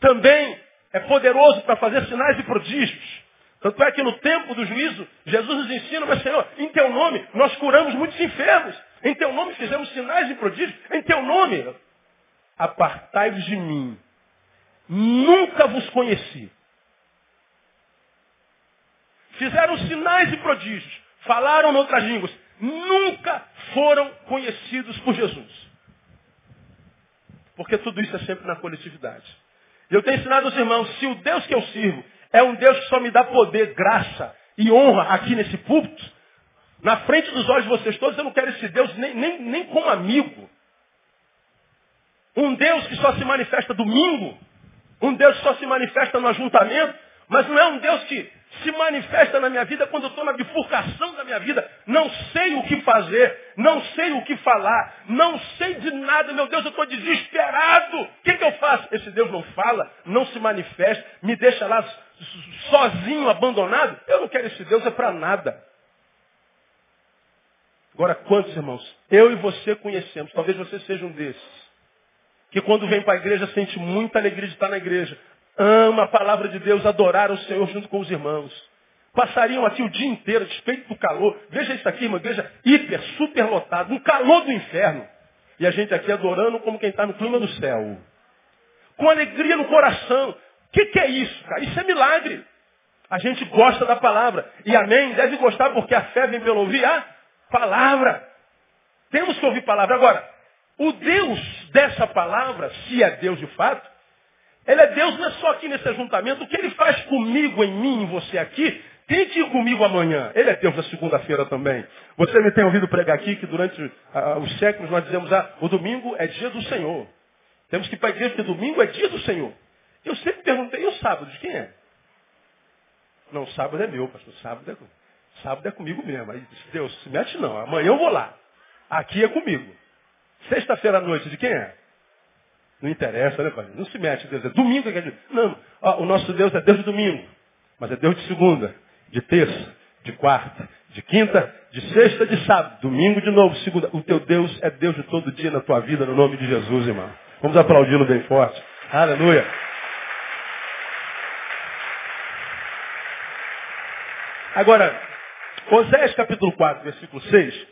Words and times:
também 0.00 0.58
é 0.92 1.00
poderoso 1.00 1.62
para 1.62 1.76
fazer 1.76 2.04
sinais 2.06 2.38
e 2.38 2.42
prodígios. 2.42 3.22
Tanto 3.60 3.82
é 3.84 3.92
que 3.92 4.02
no 4.02 4.12
tempo 4.18 4.54
do 4.54 4.66
juízo, 4.66 5.06
Jesus 5.24 5.58
nos 5.58 5.70
ensina, 5.70 6.04
mas 6.04 6.22
Senhor, 6.22 6.46
em 6.58 6.68
teu 6.70 6.90
nome 6.90 7.24
nós 7.32 7.54
curamos 7.56 7.94
muitos 7.94 8.20
enfermos. 8.20 8.76
Em 9.04 9.14
teu 9.14 9.32
nome 9.32 9.54
fizemos 9.54 9.88
sinais 9.90 10.30
e 10.30 10.34
prodígios. 10.34 10.74
Em 10.90 11.02
teu 11.02 11.22
nome, 11.22 11.74
apartai-vos 12.64 13.44
de 13.44 13.56
mim. 13.56 13.98
Nunca 14.88 15.66
vos 15.66 15.88
conheci. 15.90 16.50
Fizeram 19.32 19.76
sinais 19.78 20.32
e 20.32 20.36
prodígios. 20.36 21.02
Falaram 21.22 21.72
em 21.72 21.76
outras 21.76 22.04
línguas. 22.04 22.32
Nunca 22.60 23.44
foram 23.74 24.08
conhecidos 24.26 24.96
por 25.00 25.14
Jesus. 25.14 25.70
Porque 27.56 27.78
tudo 27.78 28.00
isso 28.00 28.14
é 28.14 28.20
sempre 28.20 28.46
na 28.46 28.56
coletividade. 28.56 29.26
Eu 29.90 30.02
tenho 30.02 30.18
ensinado 30.18 30.46
aos 30.46 30.56
irmãos, 30.56 30.88
se 30.98 31.06
o 31.06 31.16
Deus 31.16 31.46
que 31.46 31.54
eu 31.54 31.62
sirvo 31.62 32.04
é 32.32 32.42
um 32.42 32.54
Deus 32.54 32.78
que 32.78 32.86
só 32.86 33.00
me 33.00 33.10
dá 33.10 33.24
poder, 33.24 33.74
graça 33.74 34.34
e 34.56 34.70
honra 34.70 35.14
aqui 35.14 35.34
nesse 35.34 35.56
púlpito, 35.58 36.12
na 36.82 36.98
frente 36.98 37.30
dos 37.30 37.48
olhos 37.48 37.64
de 37.64 37.70
vocês 37.70 37.98
todos, 37.98 38.16
eu 38.16 38.24
não 38.24 38.32
quero 38.32 38.50
esse 38.50 38.68
Deus 38.68 38.94
nem, 38.96 39.14
nem, 39.14 39.42
nem 39.42 39.66
como 39.66 39.88
amigo. 39.88 40.48
Um 42.36 42.54
Deus 42.54 42.86
que 42.86 42.96
só 42.96 43.14
se 43.14 43.24
manifesta 43.24 43.74
domingo, 43.74 44.38
um 45.00 45.14
Deus 45.14 45.36
que 45.38 45.42
só 45.42 45.54
se 45.54 45.66
manifesta 45.66 46.18
no 46.18 46.28
ajuntamento, 46.28 46.94
mas 47.28 47.46
não 47.48 47.58
é 47.58 47.66
um 47.68 47.78
Deus 47.78 48.04
que 48.04 48.32
se 48.62 48.72
manifesta 48.72 49.40
na 49.40 49.48
minha 49.48 49.64
vida 49.64 49.86
quando 49.86 50.04
eu 50.04 50.10
estou 50.10 50.24
na 50.24 50.32
bifurcação 50.34 51.14
da 51.14 51.24
minha 51.24 51.38
vida. 51.40 51.68
Não 51.86 52.08
sei 52.32 52.54
o 52.54 52.62
que 52.64 52.80
fazer, 52.82 53.52
não 53.56 53.82
sei 53.82 54.12
o 54.12 54.22
que 54.22 54.36
falar, 54.38 55.02
não 55.08 55.38
sei 55.56 55.74
de 55.74 55.90
nada, 55.90 56.32
meu 56.32 56.46
Deus, 56.46 56.64
eu 56.64 56.70
estou 56.70 56.86
desesperado. 56.86 58.02
O 58.02 58.08
que, 58.22 58.34
que 58.34 58.44
eu 58.44 58.52
faço? 58.52 58.88
Esse 58.92 59.10
Deus 59.10 59.30
não 59.30 59.42
fala, 59.54 59.90
não 60.04 60.26
se 60.26 60.38
manifesta, 60.38 61.04
me 61.22 61.34
deixa 61.36 61.66
lá 61.66 61.82
sozinho, 62.70 63.28
abandonado. 63.28 63.98
Eu 64.06 64.20
não 64.20 64.28
quero 64.28 64.46
esse 64.46 64.64
Deus, 64.64 64.84
é 64.84 64.90
para 64.90 65.12
nada. 65.12 65.62
Agora, 67.94 68.14
quantos 68.14 68.54
irmãos? 68.56 68.96
Eu 69.10 69.32
e 69.32 69.36
você 69.36 69.74
conhecemos, 69.76 70.32
talvez 70.32 70.56
você 70.56 70.78
seja 70.80 71.04
um 71.04 71.12
desses, 71.12 71.61
que 72.52 72.60
quando 72.60 72.86
vem 72.86 73.02
para 73.02 73.14
a 73.14 73.16
igreja 73.16 73.46
sente 73.48 73.78
muita 73.78 74.18
alegria 74.18 74.46
de 74.46 74.52
estar 74.52 74.68
na 74.68 74.76
igreja, 74.76 75.18
ama 75.58 76.04
a 76.04 76.08
palavra 76.08 76.48
de 76.48 76.58
Deus, 76.58 76.84
adorar 76.84 77.30
o 77.30 77.38
Senhor 77.38 77.66
junto 77.68 77.88
com 77.88 77.98
os 77.98 78.10
irmãos. 78.10 78.52
Passariam 79.14 79.64
aqui 79.64 79.82
o 79.82 79.88
dia 79.88 80.06
inteiro, 80.06 80.44
despeito 80.44 80.88
do 80.88 80.96
calor. 80.96 81.38
Veja 81.50 81.74
isso 81.74 81.88
aqui, 81.88 82.06
uma 82.06 82.18
igreja 82.18 82.50
hiper, 82.64 83.00
super 83.16 83.44
lotada, 83.44 83.92
um 83.92 83.98
calor 84.00 84.44
do 84.44 84.52
inferno. 84.52 85.06
E 85.58 85.66
a 85.66 85.70
gente 85.70 85.92
aqui 85.94 86.12
adorando 86.12 86.60
como 86.60 86.78
quem 86.78 86.90
está 86.90 87.06
no 87.06 87.14
clima 87.14 87.38
do 87.38 87.48
céu. 87.48 87.98
Com 88.96 89.08
alegria 89.08 89.56
no 89.56 89.66
coração. 89.66 90.30
O 90.30 90.36
que, 90.72 90.86
que 90.86 90.98
é 90.98 91.08
isso, 91.08 91.44
cara? 91.44 91.62
Isso 91.62 91.78
é 91.78 91.84
milagre. 91.84 92.44
A 93.10 93.18
gente 93.18 93.44
gosta 93.46 93.84
da 93.84 93.96
palavra. 93.96 94.50
E 94.64 94.74
amém, 94.74 95.12
deve 95.14 95.36
gostar 95.36 95.70
porque 95.70 95.94
a 95.94 96.02
fé 96.02 96.26
vem 96.26 96.40
pelo 96.40 96.60
ouvir 96.60 96.84
a 96.84 97.04
palavra. 97.50 98.26
Temos 99.10 99.38
que 99.38 99.44
ouvir 99.44 99.62
palavra. 99.62 99.94
Agora, 99.94 100.30
o 100.78 100.92
Deus 100.92 101.61
dessa 101.72 102.06
palavra, 102.06 102.70
se 102.70 103.02
é 103.02 103.10
Deus 103.16 103.38
de 103.38 103.46
fato, 103.48 103.90
ele 104.66 104.80
é 104.80 104.86
Deus 104.88 105.18
não 105.18 105.26
é 105.26 105.30
só 105.32 105.50
aqui 105.50 105.68
nesse 105.68 105.88
ajuntamento. 105.88 106.44
O 106.44 106.46
que 106.46 106.56
ele 106.56 106.70
faz 106.70 107.02
comigo, 107.04 107.64
em 107.64 107.72
mim, 107.72 108.02
em 108.02 108.06
você 108.06 108.38
aqui, 108.38 108.84
tente 109.08 109.38
ir 109.38 109.50
comigo 109.50 109.82
amanhã. 109.82 110.30
Ele 110.34 110.50
é 110.50 110.56
Deus 110.56 110.76
na 110.76 110.82
segunda-feira 110.84 111.46
também. 111.46 111.84
Você 112.16 112.40
me 112.40 112.52
tem 112.52 112.64
ouvido 112.64 112.86
pregar 112.86 113.16
aqui 113.16 113.36
que 113.36 113.46
durante 113.46 113.82
uh, 113.82 114.38
os 114.40 114.58
séculos 114.58 114.90
nós 114.90 115.04
dizemos, 115.04 115.32
ah, 115.32 115.56
o 115.60 115.68
domingo 115.68 116.14
é 116.18 116.26
dia 116.28 116.50
do 116.50 116.62
Senhor. 116.62 117.06
Temos 117.70 117.88
que 117.88 117.94
ir 117.94 117.98
para 117.98 118.10
a 118.10 118.12
igreja 118.12 118.42
domingo 118.44 118.80
é 118.82 118.86
dia 118.86 119.08
do 119.08 119.18
Senhor. 119.20 119.52
Eu 120.04 120.14
sempre 120.16 120.42
perguntei, 120.42 120.82
e 120.82 120.86
o 120.86 120.92
sábado, 120.94 121.30
de 121.30 121.38
quem 121.38 121.50
é? 121.50 121.72
Não, 123.32 123.46
sábado 123.48 123.82
é 123.82 123.86
meu, 123.86 124.06
pastor. 124.08 124.32
Sábado 124.42 124.70
é, 124.70 125.42
sábado 125.42 125.66
é 125.66 125.70
comigo 125.70 126.04
mesmo. 126.06 126.30
Aí 126.30 126.42
Deus, 126.72 127.02
se 127.02 127.08
mete 127.08 127.36
não. 127.38 127.56
Amanhã 127.58 127.88
eu 127.88 127.98
vou 127.98 128.10
lá. 128.10 128.34
Aqui 128.90 129.24
é 129.24 129.28
comigo. 129.28 129.81
Sexta-feira 130.48 130.98
à 130.98 131.00
noite, 131.00 131.28
de 131.28 131.36
quem 131.36 131.50
é? 131.50 131.74
Não 132.82 132.90
interessa, 132.90 133.42
né, 133.42 133.50
pai? 133.50 133.66
Não 133.74 133.86
se 133.86 133.98
mete, 133.98 134.26
Deus. 134.26 134.44
É 134.44 134.48
domingo 134.48 134.88
é. 134.88 135.12
Não, 135.30 135.56
ó, 135.80 136.02
o 136.02 136.04
nosso 136.04 136.32
Deus 136.32 136.52
é 136.54 136.60
Deus 136.60 136.78
de 136.78 136.84
domingo. 136.84 137.24
Mas 137.78 137.92
é 137.92 137.96
Deus 137.96 138.16
de 138.16 138.26
segunda, 138.26 138.74
de 139.10 139.20
terça, 139.22 139.76
de 140.04 140.12
quarta, 140.12 140.68
de 140.90 141.02
quinta, 141.02 141.54
de 141.70 141.80
sexta, 141.92 142.26
de 142.26 142.44
sábado. 142.44 142.80
Domingo 142.82 143.20
de 143.20 143.30
novo, 143.30 143.54
segunda. 143.56 143.88
O 143.92 144.02
teu 144.02 144.20
Deus 144.20 144.58
é 144.62 144.70
Deus 144.70 144.96
de 144.96 145.04
todo 145.04 145.30
dia 145.32 145.50
na 145.50 145.60
tua 145.60 145.80
vida, 145.80 146.04
no 146.04 146.14
nome 146.14 146.36
de 146.36 146.46
Jesus, 146.46 146.88
irmão. 146.88 147.08
Vamos 147.40 147.56
aplaudi-lo 147.56 148.04
bem 148.04 148.22
forte. 148.24 148.62
Aleluia. 148.92 149.46
Agora, 154.54 155.00
Oséias 155.70 156.14
capítulo 156.14 156.52
4, 156.52 156.84
versículo 156.84 157.22
6. 157.22 157.66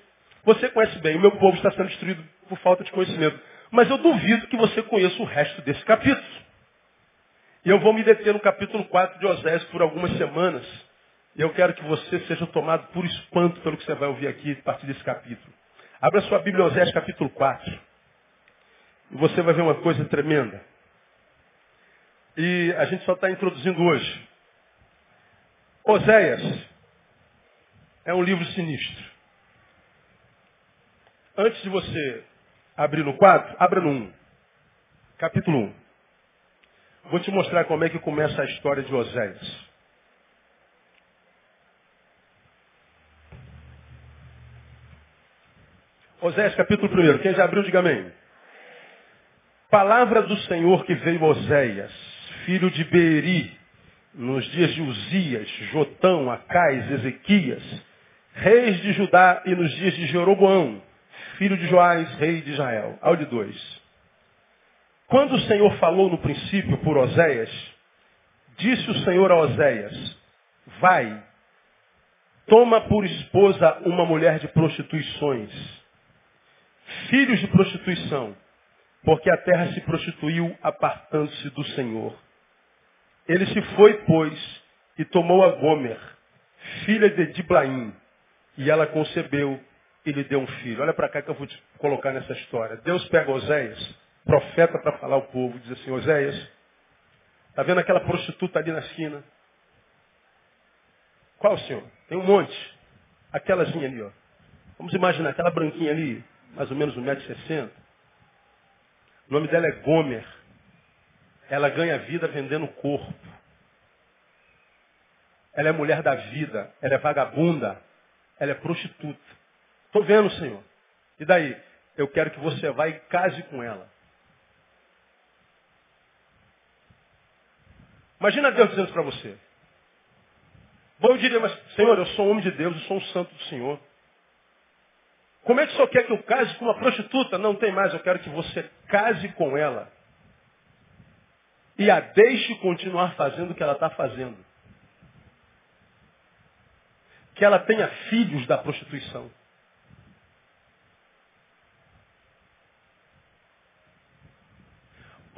Você 0.45 0.69
conhece 0.71 0.99
bem, 1.01 1.17
o 1.17 1.21
meu 1.21 1.33
povo 1.33 1.57
está 1.57 1.71
sendo 1.73 1.89
destruído 1.89 2.25
por 2.49 2.59
falta 2.59 2.83
de 2.83 2.91
conhecimento. 2.91 3.39
Mas 3.71 3.89
eu 3.89 3.99
duvido 3.99 4.47
que 4.49 4.57
você 4.57 4.83
conheça 4.83 5.21
o 5.23 5.27
resto 5.27 5.63
desse 5.63 5.85
capítulo. 5.85 6.27
E 7.65 7.69
eu 7.69 7.79
vou 7.79 7.93
me 7.93 8.03
deter 8.03 8.33
no 8.33 8.41
capítulo 8.41 8.85
4 8.87 9.19
de 9.19 9.27
Oséias 9.27 9.65
por 9.65 9.83
algumas 9.83 10.17
semanas. 10.17 10.67
E 11.37 11.43
eu 11.43 11.51
quero 11.53 11.75
que 11.75 11.85
você 11.85 12.21
seja 12.21 12.47
tomado 12.47 12.89
por 12.89 13.05
espanto 13.05 13.61
pelo 13.61 13.77
que 13.77 13.85
você 13.85 13.95
vai 13.95 14.09
ouvir 14.09 14.29
aqui 14.29 14.53
a 14.53 14.63
partir 14.63 14.87
desse 14.87 15.05
capítulo. 15.05 15.53
Abra 16.01 16.23
sua 16.23 16.39
Bíblia, 16.39 16.65
Oséias 16.65 16.91
capítulo 16.93 17.29
4. 17.31 17.81
E 19.13 19.17
você 19.17 19.43
vai 19.43 19.55
ver 19.55 19.63
uma 19.63 19.75
coisa 19.77 20.05
tremenda. 20.07 20.65
E 22.37 22.75
a 22.79 22.87
gente 22.87 23.05
só 23.05 23.13
está 23.13 23.31
introduzindo 23.31 23.81
hoje. 23.83 24.29
Oséias 25.85 26.67
é 28.05 28.15
um 28.15 28.23
livro 28.23 28.45
sinistro. 28.47 29.05
Antes 31.43 31.63
de 31.63 31.71
você 31.71 32.23
abrir 32.77 33.03
no 33.03 33.15
4, 33.15 33.57
abra 33.59 33.81
no 33.81 33.89
1. 33.89 34.13
Capítulo 35.17 35.59
1. 35.59 35.75
Vou 37.05 37.21
te 37.21 37.31
mostrar 37.31 37.65
como 37.65 37.83
é 37.83 37.89
que 37.89 37.99
começa 37.99 38.43
a 38.43 38.45
história 38.45 38.83
de 38.83 38.95
Oséias. 38.95 39.69
Oséias 46.21 46.55
capítulo 46.57 46.93
1. 46.93 47.19
Quem 47.21 47.35
já 47.35 47.45
abriu, 47.45 47.63
diga 47.63 47.79
amém. 47.79 48.13
Palavra 49.71 50.21
do 50.21 50.37
Senhor 50.41 50.85
que 50.85 50.95
veio 50.95 51.23
Oséias, 51.23 51.91
filho 52.45 52.71
de 52.71 52.85
Beeri, 52.85 53.59
nos 54.13 54.45
dias 54.51 54.75
de 54.75 54.83
Uzias, 54.83 55.49
Jotão, 55.73 56.31
Acais, 56.31 56.91
Ezequias, 56.91 57.63
reis 58.35 58.77
de 58.83 58.93
Judá 58.93 59.43
e 59.47 59.55
nos 59.55 59.71
dias 59.77 59.95
de 59.95 60.07
Jeroboão, 60.09 60.90
filho 61.41 61.57
de 61.57 61.69
Joás, 61.69 62.07
rei 62.19 62.43
de 62.43 62.51
Israel. 62.51 62.99
Ao 63.01 63.17
de 63.17 63.25
dois. 63.25 63.57
Quando 65.07 65.37
o 65.37 65.41
Senhor 65.41 65.75
falou 65.79 66.11
no 66.11 66.19
princípio 66.19 66.77
por 66.85 66.99
Oséias, 66.99 67.51
disse 68.59 68.91
o 68.91 69.05
Senhor 69.05 69.33
a 69.33 69.37
Oséias, 69.37 70.19
vai, 70.79 71.25
toma 72.47 72.83
por 72.83 73.07
esposa 73.07 73.79
uma 73.87 74.05
mulher 74.05 74.39
de 74.39 74.49
prostituições, 74.49 75.51
filhos 77.09 77.41
de 77.41 77.47
prostituição, 77.47 78.37
porque 79.03 79.31
a 79.31 79.39
terra 79.39 79.73
se 79.73 79.81
prostituiu 79.81 80.55
apartando-se 80.63 81.49
do 81.51 81.65
Senhor. 81.69 82.15
Ele 83.27 83.47
se 83.47 83.63
foi, 83.77 83.95
pois, 84.05 84.63
e 84.99 85.07
tomou 85.07 85.43
a 85.43 85.53
Gomer, 85.53 85.99
filha 86.85 87.09
de 87.09 87.33
Diblaim, 87.33 87.95
e 88.59 88.71
ela 88.71 88.87
concebeu 88.87 89.59
e 90.05 90.13
lhe 90.13 90.25
deu 90.25 90.41
um 90.41 90.47
filho. 90.47 90.83
Olha 90.83 90.95
para 90.95 91.09
cá 91.09 91.23
que 91.23 91.29
eu 91.29 91.35
vou 91.35 91.47
te 91.47 91.63
colocar 91.79 92.13
nessa 92.13 92.33
história. 92.33 92.77
Deus 92.79 93.07
pega 93.09 93.31
Oséias, 93.31 93.95
profeta 94.25 94.79
para 94.79 94.99
falar 94.99 95.17
ao 95.17 95.23
povo, 95.23 95.59
diz 95.59 95.73
assim, 95.73 95.91
Oséias, 95.91 96.51
está 97.51 97.63
vendo 97.63 97.81
aquela 97.81 98.01
prostituta 98.01 98.59
ali 98.59 98.73
na 98.73 98.81
esquina? 98.81 99.23
Qual, 101.39 101.57
senhor? 101.59 101.83
Tem 102.09 102.19
um 102.19 102.25
monte. 102.25 102.79
Aquelazinha 103.33 103.89
ali, 103.89 104.03
ó. 104.03 104.11
Vamos 104.79 104.93
imaginar 104.95 105.31
aquela 105.31 105.51
branquinha 105.51 105.91
ali, 105.91 106.25
mais 106.55 106.71
ou 106.71 106.77
menos 106.77 106.95
1,60m. 106.97 107.71
O 109.29 109.33
nome 109.33 109.49
dela 109.49 109.67
é 109.67 109.73
Gomer. 109.83 110.27
Ela 111.49 111.69
ganha 111.69 111.99
vida 111.99 112.29
vendendo 112.29 112.67
corpo. 112.69 113.13
Ela 115.53 115.69
é 115.69 115.73
mulher 115.73 116.03
da 116.03 116.15
vida. 116.15 116.73
Ela 116.81 116.95
é 116.95 116.99
vagabunda. 116.99 117.81
Ela 118.39 118.53
é 118.53 118.55
prostituta. 118.55 119.40
Estou 119.91 120.05
vendo, 120.05 120.31
Senhor. 120.31 120.63
E 121.19 121.25
daí? 121.25 121.61
Eu 121.97 122.07
quero 122.07 122.31
que 122.31 122.39
você 122.39 122.71
vá 122.71 122.89
e 122.89 123.01
case 123.01 123.43
com 123.45 123.61
ela. 123.61 123.91
Imagina 128.21 128.53
Deus 128.53 128.71
dizendo 128.71 128.93
para 128.93 129.03
você. 129.03 129.37
Bom, 131.01 131.09
eu 131.09 131.19
diria, 131.19 131.41
mas 131.41 131.53
Senhor, 131.75 131.99
eu 131.99 132.07
sou 132.07 132.27
um 132.27 132.31
homem 132.31 132.45
de 132.45 132.53
Deus, 132.53 132.75
eu 132.75 132.83
sou 132.83 132.99
um 132.99 133.01
santo 133.07 133.35
do 133.35 133.43
Senhor. 133.45 133.81
Como 135.43 135.59
é 135.59 135.67
que 135.67 135.73
o 135.73 135.77
senhor 135.77 135.89
quer 135.89 136.07
que 136.07 136.13
eu 136.13 136.23
case 136.23 136.55
com 136.57 136.67
uma 136.67 136.79
prostituta? 136.79 137.39
Não 137.39 137.57
tem 137.57 137.73
mais, 137.73 137.93
eu 137.93 138.01
quero 138.01 138.21
que 138.21 138.29
você 138.29 138.71
case 138.89 139.29
com 139.33 139.57
ela. 139.57 139.91
E 141.77 141.91
a 141.91 141.99
deixe 141.99 142.55
continuar 142.57 143.15
fazendo 143.15 143.51
o 143.51 143.55
que 143.55 143.63
ela 143.63 143.73
está 143.73 143.91
fazendo. 143.91 144.37
Que 147.35 147.45
ela 147.45 147.59
tenha 147.59 147.89
filhos 148.11 148.47
da 148.47 148.59
prostituição. 148.59 149.31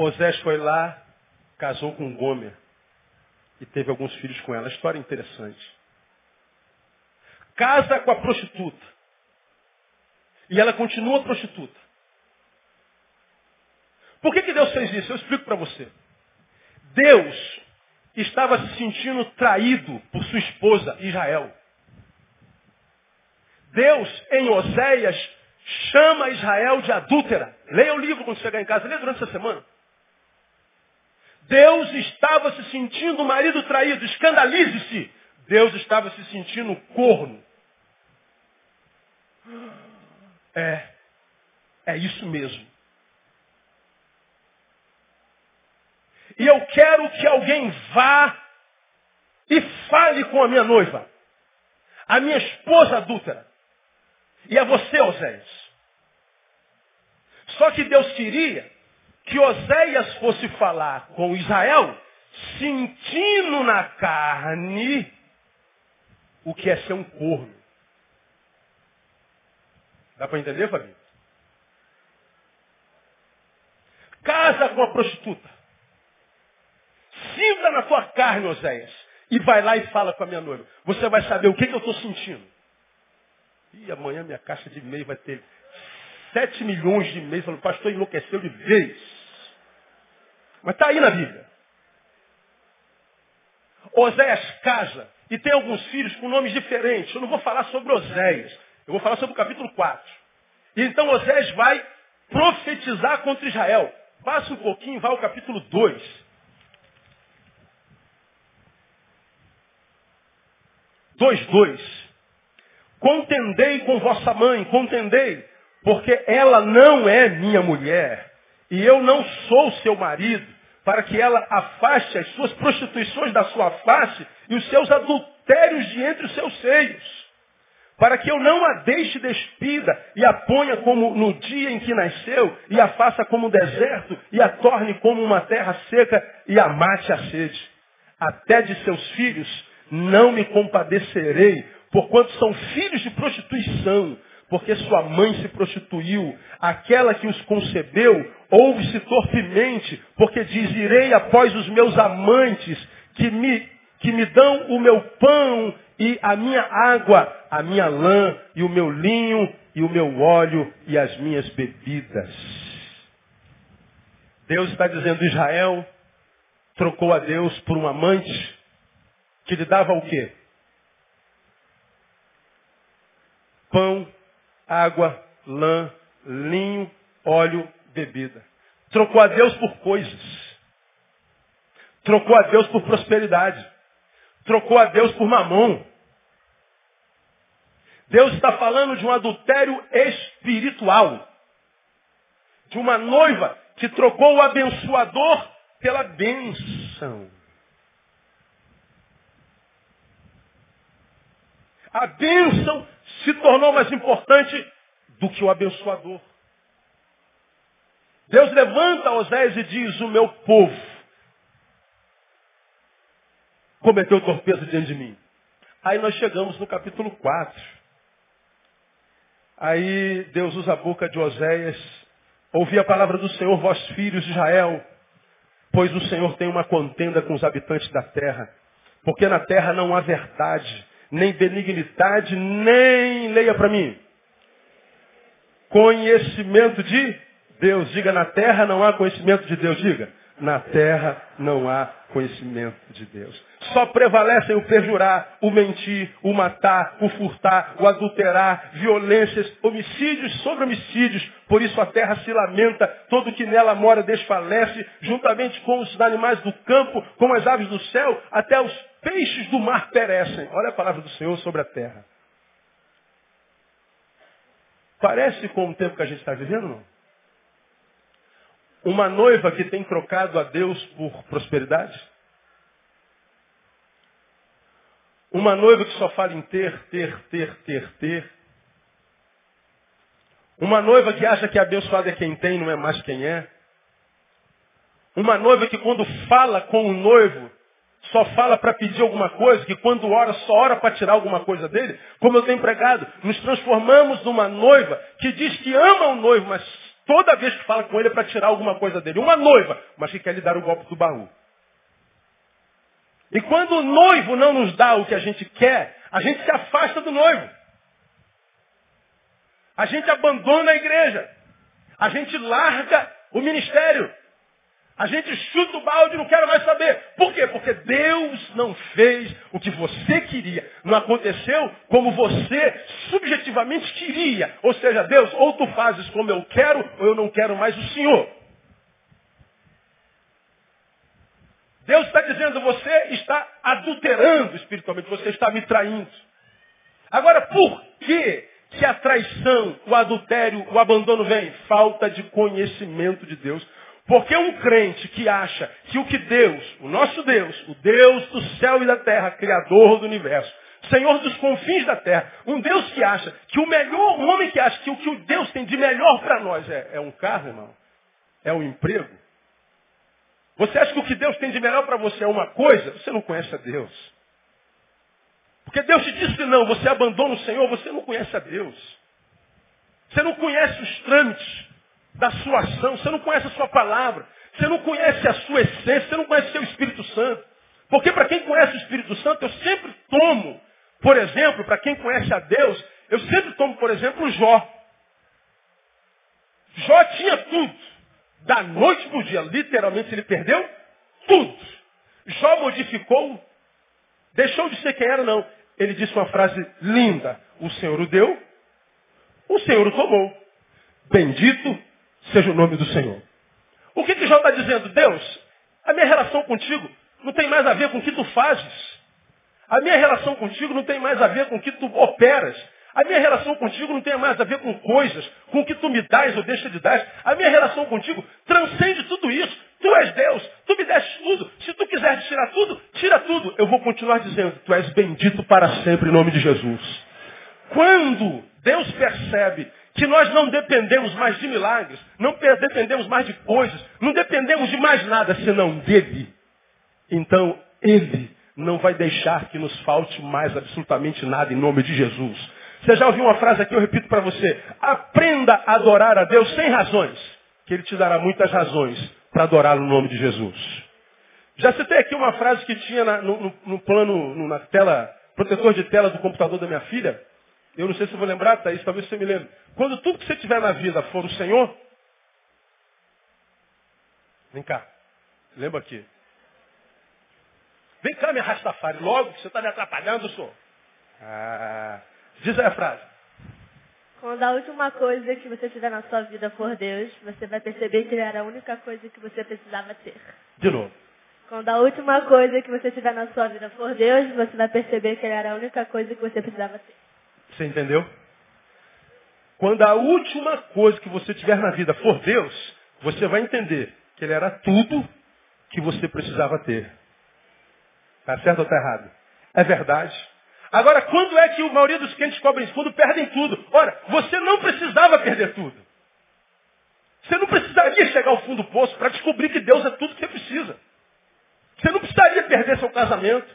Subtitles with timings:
[0.02, 1.00] Osés foi lá,
[1.58, 2.56] casou com Gomer
[3.60, 4.68] e teve alguns filhos com ela.
[4.68, 5.76] História interessante.
[7.54, 8.86] Casa com a prostituta.
[10.50, 11.80] E ela continua prostituta.
[14.20, 15.12] Por que, que Deus fez isso?
[15.12, 15.88] Eu explico para você.
[16.94, 17.60] Deus
[18.16, 21.54] estava se sentindo traído por sua esposa Israel.
[23.72, 25.30] Deus, em Oséias,
[25.90, 27.56] chama Israel de adúltera.
[27.70, 29.64] Leia o livro quando chegar em casa, leia durante essa semana.
[31.52, 35.12] Deus estava se sentindo marido traído, escandalize-se.
[35.46, 37.44] Deus estava se sentindo corno.
[40.54, 40.88] É,
[41.84, 42.66] é isso mesmo.
[46.38, 48.42] E eu quero que alguém vá
[49.50, 49.60] e
[49.90, 51.06] fale com a minha noiva,
[52.08, 53.46] a minha esposa adúltera.
[54.48, 55.70] E a você, Oséias.
[57.58, 58.71] Só que Deus queria
[59.24, 61.96] que Oséias fosse falar com Israel,
[62.58, 65.12] sentindo na carne
[66.44, 67.54] o que é ser um corno.
[70.16, 70.94] Dá para entender, Fabinho?
[74.22, 75.50] Casa com a prostituta.
[77.34, 78.92] Sinta na tua carne, Oséias.
[79.30, 80.64] E vai lá e fala com a minha noiva.
[80.84, 82.46] Você vai saber o que, que eu estou sentindo.
[83.72, 85.42] E amanhã minha caixa de e-mail vai ter
[86.34, 87.44] 7 milhões de e-mails.
[87.44, 89.11] Falando, pastor enlouqueceu de vez.
[90.62, 91.44] Mas está aí na Bíblia.
[93.94, 97.14] Oséias casa e tem alguns filhos com nomes diferentes.
[97.14, 98.52] Eu não vou falar sobre Oséias.
[98.86, 100.12] Eu vou falar sobre o capítulo 4.
[100.76, 101.84] E então Oséias vai
[102.28, 103.92] profetizar contra Israel.
[104.24, 106.22] Passa um pouquinho, vai ao capítulo 2.
[111.18, 111.80] 2.2.
[112.98, 115.44] Contendei com vossa mãe, contendei,
[115.82, 118.31] porque ela não é minha mulher,
[118.72, 120.44] e eu não sou seu marido,
[120.84, 126.02] para que ela afaste as suas prostituições da sua face e os seus adultérios de
[126.02, 127.22] entre os seus seios
[128.02, 131.94] para que eu não a deixe despida e a ponha como no dia em que
[131.94, 136.58] nasceu, e a faça como um deserto, e a torne como uma terra seca, e
[136.58, 137.70] a mate a sede.
[138.18, 144.18] Até de seus filhos não me compadecerei, porquanto são filhos de prostituição,
[144.52, 151.54] porque sua mãe se prostituiu, aquela que os concebeu, ouve-se torpemente, porque diz, irei após
[151.56, 153.66] os meus amantes, que me,
[154.00, 158.68] que me dão o meu pão e a minha água, a minha lã e o
[158.68, 162.30] meu linho e o meu óleo e as minhas bebidas.
[164.48, 165.86] Deus está dizendo, Israel
[166.76, 168.58] trocou a Deus por um amante
[169.46, 170.30] que lhe dava o quê?
[173.70, 174.06] Pão,
[174.68, 175.90] água, lã,
[176.24, 176.90] linho,
[177.24, 178.44] óleo, bebida.
[178.90, 180.52] Trocou a Deus por coisas.
[182.04, 183.66] Trocou a Deus por prosperidade.
[184.44, 185.86] Trocou a Deus por mamão.
[188.08, 191.28] Deus está falando de um adultério espiritual.
[192.68, 195.48] De uma noiva que trocou o abençoador
[195.80, 197.30] pela bênção.
[201.92, 202.86] A bênção
[203.24, 204.72] se tornou mais importante
[205.20, 206.20] do que o abençoador.
[208.28, 210.92] Deus levanta Oséias e diz, o meu povo
[213.80, 215.16] cometeu torpeza diante de mim.
[215.84, 217.62] Aí nós chegamos no capítulo 4.
[219.58, 221.76] Aí Deus usa a boca de Oséias.
[222.52, 224.84] Ouvi a palavra do Senhor, vós filhos de Israel,
[225.72, 228.48] pois o Senhor tem uma contenda com os habitantes da terra.
[229.04, 233.94] Porque na terra não há verdade, nem benignidade, nem, leia para mim,
[235.68, 237.16] conhecimento de
[237.60, 237.90] Deus.
[237.92, 239.76] Diga, na terra não há conhecimento de Deus.
[239.76, 240.08] Diga,
[240.40, 243.44] na terra não há conhecimento de Deus.
[243.72, 250.64] Só prevalecem o perjurar, o mentir, o matar, o furtar, o adulterar, violências, homicídios sobre
[250.64, 251.22] homicídios.
[251.46, 256.40] Por isso a terra se lamenta, todo que nela mora desfalece, juntamente com os animais
[256.40, 260.48] do campo, com as aves do céu, até os peixes do mar perecem.
[260.52, 262.04] Olha a palavra do Senhor sobre a terra.
[265.00, 266.92] Parece com o tempo que a gente está vivendo, não?
[268.84, 272.10] Uma noiva que tem trocado a Deus por prosperidade?
[275.30, 278.30] Uma noiva que só fala em ter, ter, ter, ter, ter.
[280.58, 283.48] Uma noiva que acha que abençoado é quem tem, não é mais quem é.
[285.16, 287.50] Uma noiva que quando fala com o noivo,
[288.12, 291.68] só fala para pedir alguma coisa, que quando ora, só ora para tirar alguma coisa
[291.68, 291.98] dele.
[292.20, 296.62] Como eu tenho pregado, nos transformamos numa noiva que diz que ama o noivo, mas
[297.06, 299.18] toda vez que fala com ele é para tirar alguma coisa dele.
[299.18, 301.28] Uma noiva, mas que quer lhe dar o golpe do baú.
[303.32, 306.50] E quando o noivo não nos dá o que a gente quer, a gente se
[306.50, 307.48] afasta do noivo.
[309.74, 311.30] A gente abandona a igreja.
[311.98, 314.12] A gente larga o ministério.
[314.96, 316.94] A gente chuta o balde não quer mais saber.
[317.16, 317.46] Por quê?
[317.46, 320.70] Porque Deus não fez o que você queria.
[320.84, 324.54] Não aconteceu como você subjetivamente queria.
[324.62, 327.88] Ou seja, Deus, ou tu fazes como eu quero, ou eu não quero mais o
[327.94, 328.28] Senhor.
[331.86, 336.08] Deus está dizendo, você está adulterando espiritualmente, você está me traindo.
[337.10, 341.50] Agora, por que, que a traição, o adultério, o abandono vem?
[341.66, 343.66] Falta de conhecimento de Deus.
[344.12, 348.42] Porque um crente que acha que o que Deus, o nosso Deus, o Deus do
[348.58, 350.54] céu e da terra, Criador do universo,
[350.90, 354.60] Senhor dos confins da terra, um Deus que acha que o melhor, um homem que
[354.60, 357.74] acha que o que Deus tem de melhor para nós é, é um carro, irmão,
[358.44, 359.08] é um emprego,
[360.58, 362.90] você acha que o que Deus tem de melhor para você é uma coisa?
[362.90, 364.12] Você não conhece a Deus.
[365.64, 368.98] Porque Deus te disse que não, você abandona o Senhor, você não conhece a Deus.
[370.10, 371.71] Você não conhece os trâmites
[372.22, 376.08] da sua ação, você não conhece a sua palavra, você não conhece a sua essência,
[376.08, 377.44] você não conhece o seu Espírito Santo.
[377.88, 380.60] Porque para quem conhece o Espírito Santo, eu sempre tomo,
[381.00, 384.72] por exemplo, para quem conhece a Deus, eu sempre tomo, por exemplo, Jó.
[386.76, 387.74] Jó tinha tudo.
[388.42, 390.68] Da noite para o dia, literalmente ele perdeu
[391.26, 391.58] tudo.
[392.26, 393.44] Jó modificou,
[394.34, 395.44] deixou de ser quem era, não.
[395.76, 397.40] Ele disse uma frase linda.
[397.58, 398.40] O Senhor o deu,
[399.48, 400.40] o Senhor o tomou.
[401.10, 401.91] Bendito
[402.32, 403.20] seja o nome do Senhor.
[403.94, 404.88] O que, que Jó está dizendo?
[404.90, 405.40] Deus,
[405.84, 406.88] a minha relação contigo
[407.24, 409.00] não tem mais a ver com o que tu fazes.
[409.68, 412.56] A minha relação contigo não tem mais a ver com o que tu operas.
[412.94, 415.88] A minha relação contigo não tem mais a ver com coisas, com o que tu
[415.88, 417.06] me dás ou deixa de dar.
[417.24, 419.56] A minha relação contigo transcende tudo isso.
[419.80, 421.50] Tu és Deus, tu me deste tudo.
[421.60, 423.54] Se tu quiseres tirar tudo, tira tudo.
[423.56, 427.04] Eu vou continuar dizendo, tu és bendito para sempre em nome de Jesus.
[427.70, 433.84] Quando Deus percebe que nós não dependemos mais de milagres, não dependemos mais de coisas,
[434.00, 436.32] não dependemos de mais nada senão dele,
[437.10, 442.50] então ele não vai deixar que nos falte mais absolutamente nada em nome de Jesus.
[442.82, 444.60] Você já ouviu uma frase aqui, eu repito para você.
[444.80, 447.18] Aprenda a adorar a Deus sem razões,
[447.66, 448.98] que Ele te dará muitas razões
[449.32, 450.82] para adorar no nome de Jesus.
[451.56, 455.74] Já citei aqui uma frase que tinha na, no, no, plano, no, na tela, protetor
[455.74, 457.20] de tela do computador da minha filha.
[457.76, 459.48] Eu não sei se eu vou lembrar, Thaís, talvez você me lembre.
[459.76, 461.74] Quando tudo que você tiver na vida for o Senhor,
[464.52, 464.86] vem cá,
[465.56, 466.04] lembra aqui.
[468.02, 470.52] Vem cá, me Rastafari, logo, que você está me atrapalhando, senhor.
[471.22, 472.00] Ah,
[472.40, 473.02] diz aí a frase.
[474.20, 478.04] Quando a última coisa que você tiver na sua vida for Deus, você vai perceber
[478.04, 480.14] que Ele era a única coisa que você precisava ter.
[480.58, 480.92] De novo.
[481.48, 485.16] Quando a última coisa que você tiver na sua vida for Deus, você vai perceber
[485.16, 486.94] que Ele era a única coisa que você precisava ter.
[487.52, 488.04] Você entendeu?
[489.58, 494.24] Quando a última coisa que você tiver na vida for Deus, você vai entender que
[494.24, 495.08] Ele era tudo
[495.70, 496.90] que você precisava ter.
[498.20, 499.10] Está certo ou está errado?
[499.54, 500.32] É verdade.
[500.70, 503.62] Agora, quando é que a maioria dos crentes cobrem fundo perdem tudo?
[503.72, 505.74] Ora, você não precisava perder tudo.
[507.22, 510.20] Você não precisaria chegar ao fundo do poço para descobrir que Deus é tudo que
[510.20, 510.76] você precisa.
[511.78, 513.46] Você não precisaria perder seu casamento.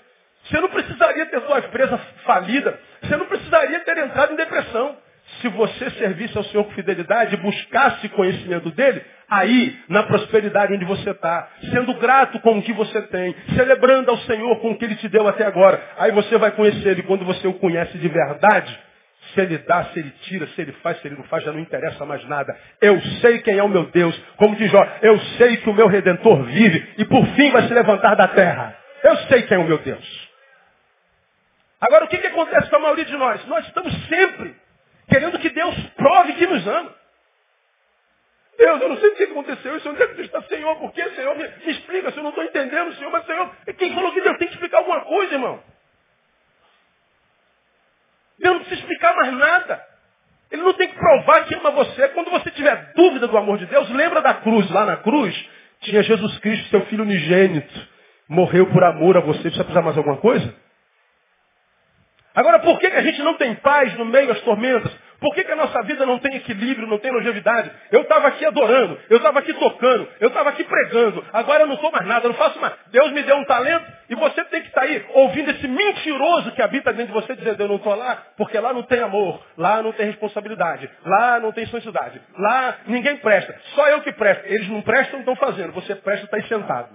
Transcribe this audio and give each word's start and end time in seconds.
Você 0.43 0.59
não 0.61 0.69
precisaria 0.69 1.25
ter 1.25 1.41
sua 1.41 1.59
empresa 1.59 1.97
falida. 2.23 2.79
Você 3.01 3.17
não 3.17 3.25
precisaria 3.25 3.79
ter 3.81 3.97
entrado 3.97 4.33
em 4.33 4.35
depressão. 4.35 4.97
Se 5.41 5.47
você 5.49 5.89
servisse 6.27 6.37
ao 6.37 6.43
Senhor 6.45 6.63
com 6.65 6.71
fidelidade 6.71 7.33
e 7.33 7.37
buscasse 7.37 8.09
conhecimento 8.09 8.69
dele, 8.71 9.01
aí, 9.29 9.77
na 9.87 10.03
prosperidade 10.03 10.73
onde 10.73 10.85
você 10.85 11.11
está, 11.11 11.49
sendo 11.71 11.93
grato 11.95 12.39
com 12.39 12.57
o 12.57 12.61
que 12.61 12.73
você 12.73 13.01
tem, 13.03 13.35
celebrando 13.55 14.11
ao 14.11 14.17
Senhor 14.19 14.59
com 14.59 14.71
o 14.71 14.77
que 14.77 14.85
ele 14.85 14.95
te 14.95 15.07
deu 15.07 15.27
até 15.27 15.45
agora, 15.45 15.81
aí 15.97 16.11
você 16.11 16.37
vai 16.37 16.51
conhecer 16.51 16.89
ele. 16.89 17.03
Quando 17.03 17.25
você 17.25 17.47
o 17.47 17.53
conhece 17.53 17.97
de 17.97 18.07
verdade, 18.07 18.77
se 19.33 19.41
ele 19.41 19.57
dá, 19.59 19.85
se 19.85 19.99
ele 19.99 20.11
tira, 20.23 20.47
se 20.47 20.61
ele 20.61 20.71
faz, 20.83 20.99
se 21.01 21.07
ele 21.07 21.15
não 21.15 21.23
faz, 21.25 21.43
já 21.43 21.51
não 21.51 21.59
interessa 21.59 22.05
mais 22.05 22.23
nada. 22.27 22.55
Eu 22.81 22.99
sei 23.21 23.39
quem 23.39 23.57
é 23.57 23.63
o 23.63 23.69
meu 23.69 23.85
Deus. 23.85 24.17
Como 24.37 24.55
diz 24.55 24.71
Jó, 24.71 24.87
eu 25.01 25.19
sei 25.37 25.57
que 25.57 25.69
o 25.69 25.73
meu 25.73 25.87
Redentor 25.87 26.43
vive 26.43 26.93
e 26.97 27.05
por 27.05 27.25
fim 27.27 27.51
vai 27.51 27.67
se 27.67 27.73
levantar 27.73 28.15
da 28.15 28.27
terra. 28.27 28.75
Eu 29.03 29.15
sei 29.27 29.43
quem 29.43 29.57
é 29.57 29.59
o 29.59 29.65
meu 29.65 29.77
Deus. 29.79 30.27
Agora, 31.79 32.05
o 32.05 32.07
que, 32.07 32.17
que 32.17 32.27
acontece 32.27 32.69
com 32.69 32.77
a 32.77 32.79
maioria 32.79 33.05
de 33.05 33.15
nós? 33.15 33.45
Nós 33.45 33.65
estamos 33.67 33.93
sempre 34.07 34.55
querendo 35.09 35.39
que 35.39 35.49
Deus 35.49 35.75
prove 35.95 36.33
que 36.33 36.47
nos 36.47 36.67
ama. 36.67 36.95
Deus, 38.57 38.81
eu 38.81 38.89
não 38.89 38.97
sei 38.97 39.09
o 39.09 39.15
que 39.15 39.23
aconteceu 39.23 39.77
isso, 39.77 39.89
onde 39.89 40.01
é 40.01 40.07
que 40.07 40.21
está, 40.21 40.41
Senhor? 40.43 40.75
Por 40.77 40.91
que, 40.91 41.09
Senhor? 41.11 41.35
Me, 41.35 41.47
me 41.47 41.71
explica, 41.71 42.11
se 42.11 42.17
eu 42.17 42.23
não 42.23 42.31
estou 42.31 42.43
entendendo, 42.43 42.93
Senhor, 42.95 43.11
mas 43.11 43.25
Senhor, 43.25 43.51
quem 43.77 43.93
falou 43.93 44.11
que 44.11 44.21
Deus 44.21 44.37
tem 44.37 44.47
que 44.47 44.53
explicar 44.55 44.79
alguma 44.79 45.01
coisa, 45.01 45.33
irmão? 45.33 45.63
Deus 48.39 48.55
não 48.55 48.61
precisa 48.63 48.81
explicar 48.81 49.15
mais 49.15 49.33
nada. 49.33 49.85
Ele 50.51 50.61
não 50.61 50.73
tem 50.73 50.87
que 50.87 50.95
provar 50.95 51.45
que 51.45 51.55
ama 51.55 51.71
você. 51.71 52.07
Quando 52.09 52.31
você 52.31 52.49
tiver 52.51 52.93
dúvida 52.95 53.27
do 53.27 53.37
amor 53.37 53.57
de 53.57 53.65
Deus, 53.65 53.89
lembra 53.89 54.21
da 54.21 54.35
cruz. 54.35 54.69
Lá 54.71 54.85
na 54.85 54.97
cruz 54.97 55.49
tinha 55.81 56.01
Jesus 56.03 56.39
Cristo, 56.39 56.69
seu 56.69 56.85
filho 56.85 57.03
unigênito. 57.03 57.87
Morreu 58.29 58.67
por 58.67 58.83
amor 58.83 59.17
a 59.17 59.21
você. 59.21 59.41
Precisa 59.41 59.63
precisar 59.63 59.81
mais 59.81 59.97
alguma 59.97 60.17
coisa? 60.17 60.53
Agora, 62.37 62.59
por 62.59 62.77
que, 62.77 62.91
que 62.91 62.95
a 62.95 63.01
gente 63.01 63.19
não 63.23 63.33
tem 63.33 63.55
paz 63.55 63.91
no 63.95 64.05
meio 64.05 64.27
das 64.27 64.39
tormentas? 64.41 64.95
Por 65.19 65.33
que, 65.33 65.43
que 65.43 65.51
a 65.51 65.55
nossa 65.55 65.81
vida 65.81 66.05
não 66.05 66.19
tem 66.19 66.35
equilíbrio, 66.35 66.87
não 66.87 66.99
tem 66.99 67.11
longevidade? 67.11 67.71
Eu 67.91 68.01
estava 68.01 68.27
aqui 68.27 68.45
adorando, 68.45 68.99
eu 69.09 69.17
estava 69.17 69.39
aqui 69.39 69.51
tocando, 69.55 70.07
eu 70.19 70.27
estava 70.27 70.49
aqui 70.49 70.63
pregando, 70.63 71.25
agora 71.33 71.63
eu 71.63 71.67
não 71.67 71.77
sou 71.77 71.91
mais 71.91 72.05
nada, 72.05 72.27
eu 72.27 72.29
não 72.29 72.37
faço 72.37 72.61
mais. 72.61 72.75
Deus 72.91 73.11
me 73.11 73.23
deu 73.23 73.37
um 73.37 73.45
talento 73.45 73.91
e 74.07 74.13
você 74.13 74.45
tem 74.45 74.61
que 74.61 74.67
estar 74.67 74.81
aí 74.81 75.03
ouvindo 75.15 75.49
esse 75.49 75.67
mentiroso 75.67 76.51
que 76.51 76.61
habita 76.61 76.93
dentro 76.93 77.07
de 77.07 77.19
você 77.19 77.35
dizendo, 77.35 77.63
eu 77.63 77.69
não 77.69 77.77
estou 77.77 77.95
lá, 77.95 78.23
porque 78.37 78.59
lá 78.59 78.71
não 78.71 78.83
tem 78.83 78.99
amor, 78.99 79.43
lá 79.57 79.81
não 79.81 79.91
tem 79.91 80.05
responsabilidade, 80.05 80.87
lá 81.03 81.39
não 81.39 81.51
tem 81.51 81.65
sociedade, 81.65 82.21
lá 82.37 82.77
ninguém 82.85 83.17
presta, 83.17 83.59
só 83.73 83.87
eu 83.87 84.01
que 84.01 84.11
presto. 84.11 84.45
Eles 84.45 84.69
não 84.69 84.83
prestam, 84.83 85.21
estão 85.21 85.35
fazendo, 85.37 85.73
você 85.73 85.95
presta, 85.95 86.25
está 86.25 86.37
aí 86.37 86.47
sentado. 86.47 86.89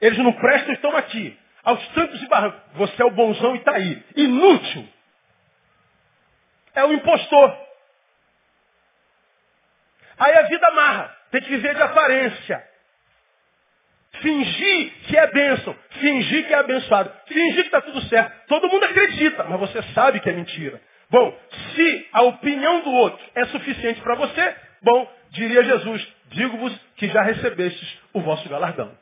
Eles 0.00 0.18
não 0.18 0.32
prestam, 0.34 0.72
estão 0.72 0.96
aqui 0.96 1.36
aos 1.62 1.86
trancos 1.88 2.22
e 2.22 2.26
barrancos. 2.28 2.60
Você 2.74 3.02
é 3.02 3.04
o 3.04 3.10
bonzão 3.10 3.54
e 3.54 3.58
está 3.58 3.72
aí. 3.72 4.02
Inútil. 4.16 4.88
É 6.74 6.84
o 6.84 6.92
impostor. 6.92 7.56
Aí 10.18 10.34
a 10.36 10.42
vida 10.42 10.66
amarra. 10.68 11.16
Tem 11.30 11.42
que 11.42 11.50
viver 11.50 11.74
de 11.74 11.82
aparência. 11.82 12.68
Fingir 14.20 14.92
que 15.06 15.16
é 15.16 15.26
bênção. 15.28 15.76
Fingir 15.90 16.46
que 16.46 16.54
é 16.54 16.58
abençoado. 16.58 17.12
Fingir 17.26 17.62
que 17.62 17.68
está 17.68 17.80
tudo 17.80 18.00
certo. 18.02 18.46
Todo 18.48 18.68
mundo 18.68 18.84
acredita, 18.84 19.44
mas 19.44 19.60
você 19.60 19.82
sabe 19.94 20.20
que 20.20 20.28
é 20.28 20.32
mentira. 20.32 20.80
Bom, 21.10 21.38
se 21.74 22.08
a 22.12 22.22
opinião 22.22 22.80
do 22.80 22.90
outro 22.90 23.24
é 23.34 23.46
suficiente 23.46 24.00
para 24.02 24.14
você, 24.14 24.56
bom, 24.82 25.10
diria 25.30 25.64
Jesus, 25.64 26.06
digo-vos 26.26 26.76
que 26.96 27.08
já 27.08 27.22
recebestes 27.22 27.98
o 28.12 28.20
vosso 28.20 28.46
galardão. 28.48 28.92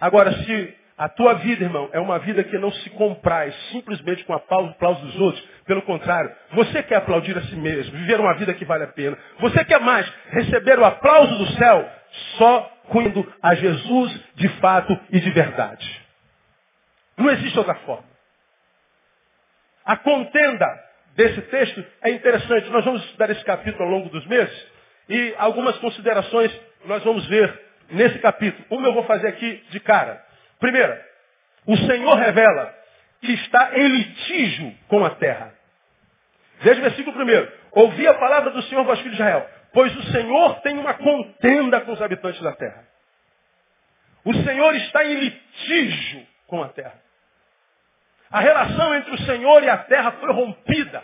Agora, 0.00 0.32
se 0.32 0.76
a 1.02 1.08
tua 1.08 1.34
vida, 1.34 1.64
irmão, 1.64 1.90
é 1.92 1.98
uma 1.98 2.20
vida 2.20 2.44
que 2.44 2.56
não 2.58 2.70
se 2.70 2.90
compraz 2.90 3.52
simplesmente 3.72 4.22
com 4.22 4.34
aplauso 4.34 5.04
dos 5.04 5.18
outros. 5.18 5.44
Pelo 5.66 5.82
contrário, 5.82 6.30
você 6.52 6.80
quer 6.80 6.94
aplaudir 6.94 7.36
a 7.36 7.42
si 7.42 7.56
mesmo, 7.56 7.98
viver 7.98 8.20
uma 8.20 8.34
vida 8.34 8.54
que 8.54 8.64
vale 8.64 8.84
a 8.84 8.86
pena. 8.86 9.18
Você 9.40 9.64
quer 9.64 9.80
mais 9.80 10.08
receber 10.30 10.78
o 10.78 10.84
aplauso 10.84 11.36
do 11.38 11.46
céu 11.54 11.90
só 12.38 12.72
quando 12.90 13.34
a 13.42 13.52
Jesus 13.56 14.20
de 14.36 14.48
fato 14.60 14.96
e 15.10 15.18
de 15.18 15.28
verdade. 15.32 16.02
Não 17.16 17.30
existe 17.30 17.58
outra 17.58 17.74
forma. 17.74 18.08
A 19.84 19.96
contenda 19.96 20.68
desse 21.16 21.42
texto 21.42 21.84
é 22.02 22.10
interessante. 22.10 22.70
Nós 22.70 22.84
vamos 22.84 23.02
estudar 23.06 23.28
esse 23.28 23.44
capítulo 23.44 23.82
ao 23.86 23.90
longo 23.90 24.08
dos 24.08 24.24
meses 24.26 24.66
e 25.08 25.34
algumas 25.36 25.76
considerações 25.78 26.56
nós 26.84 27.02
vamos 27.02 27.26
ver 27.26 27.60
nesse 27.90 28.20
capítulo. 28.20 28.64
Uma 28.70 28.86
eu 28.86 28.94
vou 28.94 29.02
fazer 29.02 29.26
aqui 29.26 29.64
de 29.70 29.80
cara. 29.80 30.30
Primeira, 30.62 31.04
o 31.66 31.76
Senhor 31.76 32.14
revela 32.14 32.72
que 33.20 33.32
está 33.32 33.76
em 33.76 33.88
litígio 33.88 34.72
com 34.86 35.04
a 35.04 35.10
terra. 35.10 35.52
Veja 36.60 36.78
o 36.78 36.84
versículo 36.84 37.16
primeiro. 37.16 37.50
Ouvi 37.72 38.06
a 38.06 38.14
palavra 38.14 38.50
do 38.52 38.62
Senhor, 38.62 38.84
vós 38.84 39.00
filhos 39.00 39.16
de 39.16 39.20
Israel, 39.20 39.50
pois 39.72 39.92
o 39.96 40.02
Senhor 40.12 40.60
tem 40.60 40.78
uma 40.78 40.94
contenda 40.94 41.80
com 41.80 41.90
os 41.90 42.00
habitantes 42.00 42.40
da 42.40 42.52
terra. 42.52 42.86
O 44.24 44.32
Senhor 44.32 44.76
está 44.76 45.04
em 45.04 45.14
litígio 45.14 46.24
com 46.46 46.62
a 46.62 46.68
terra. 46.68 46.94
A 48.30 48.38
relação 48.38 48.94
entre 48.94 49.16
o 49.16 49.18
Senhor 49.18 49.64
e 49.64 49.68
a 49.68 49.78
terra 49.78 50.12
foi 50.12 50.32
rompida. 50.32 51.02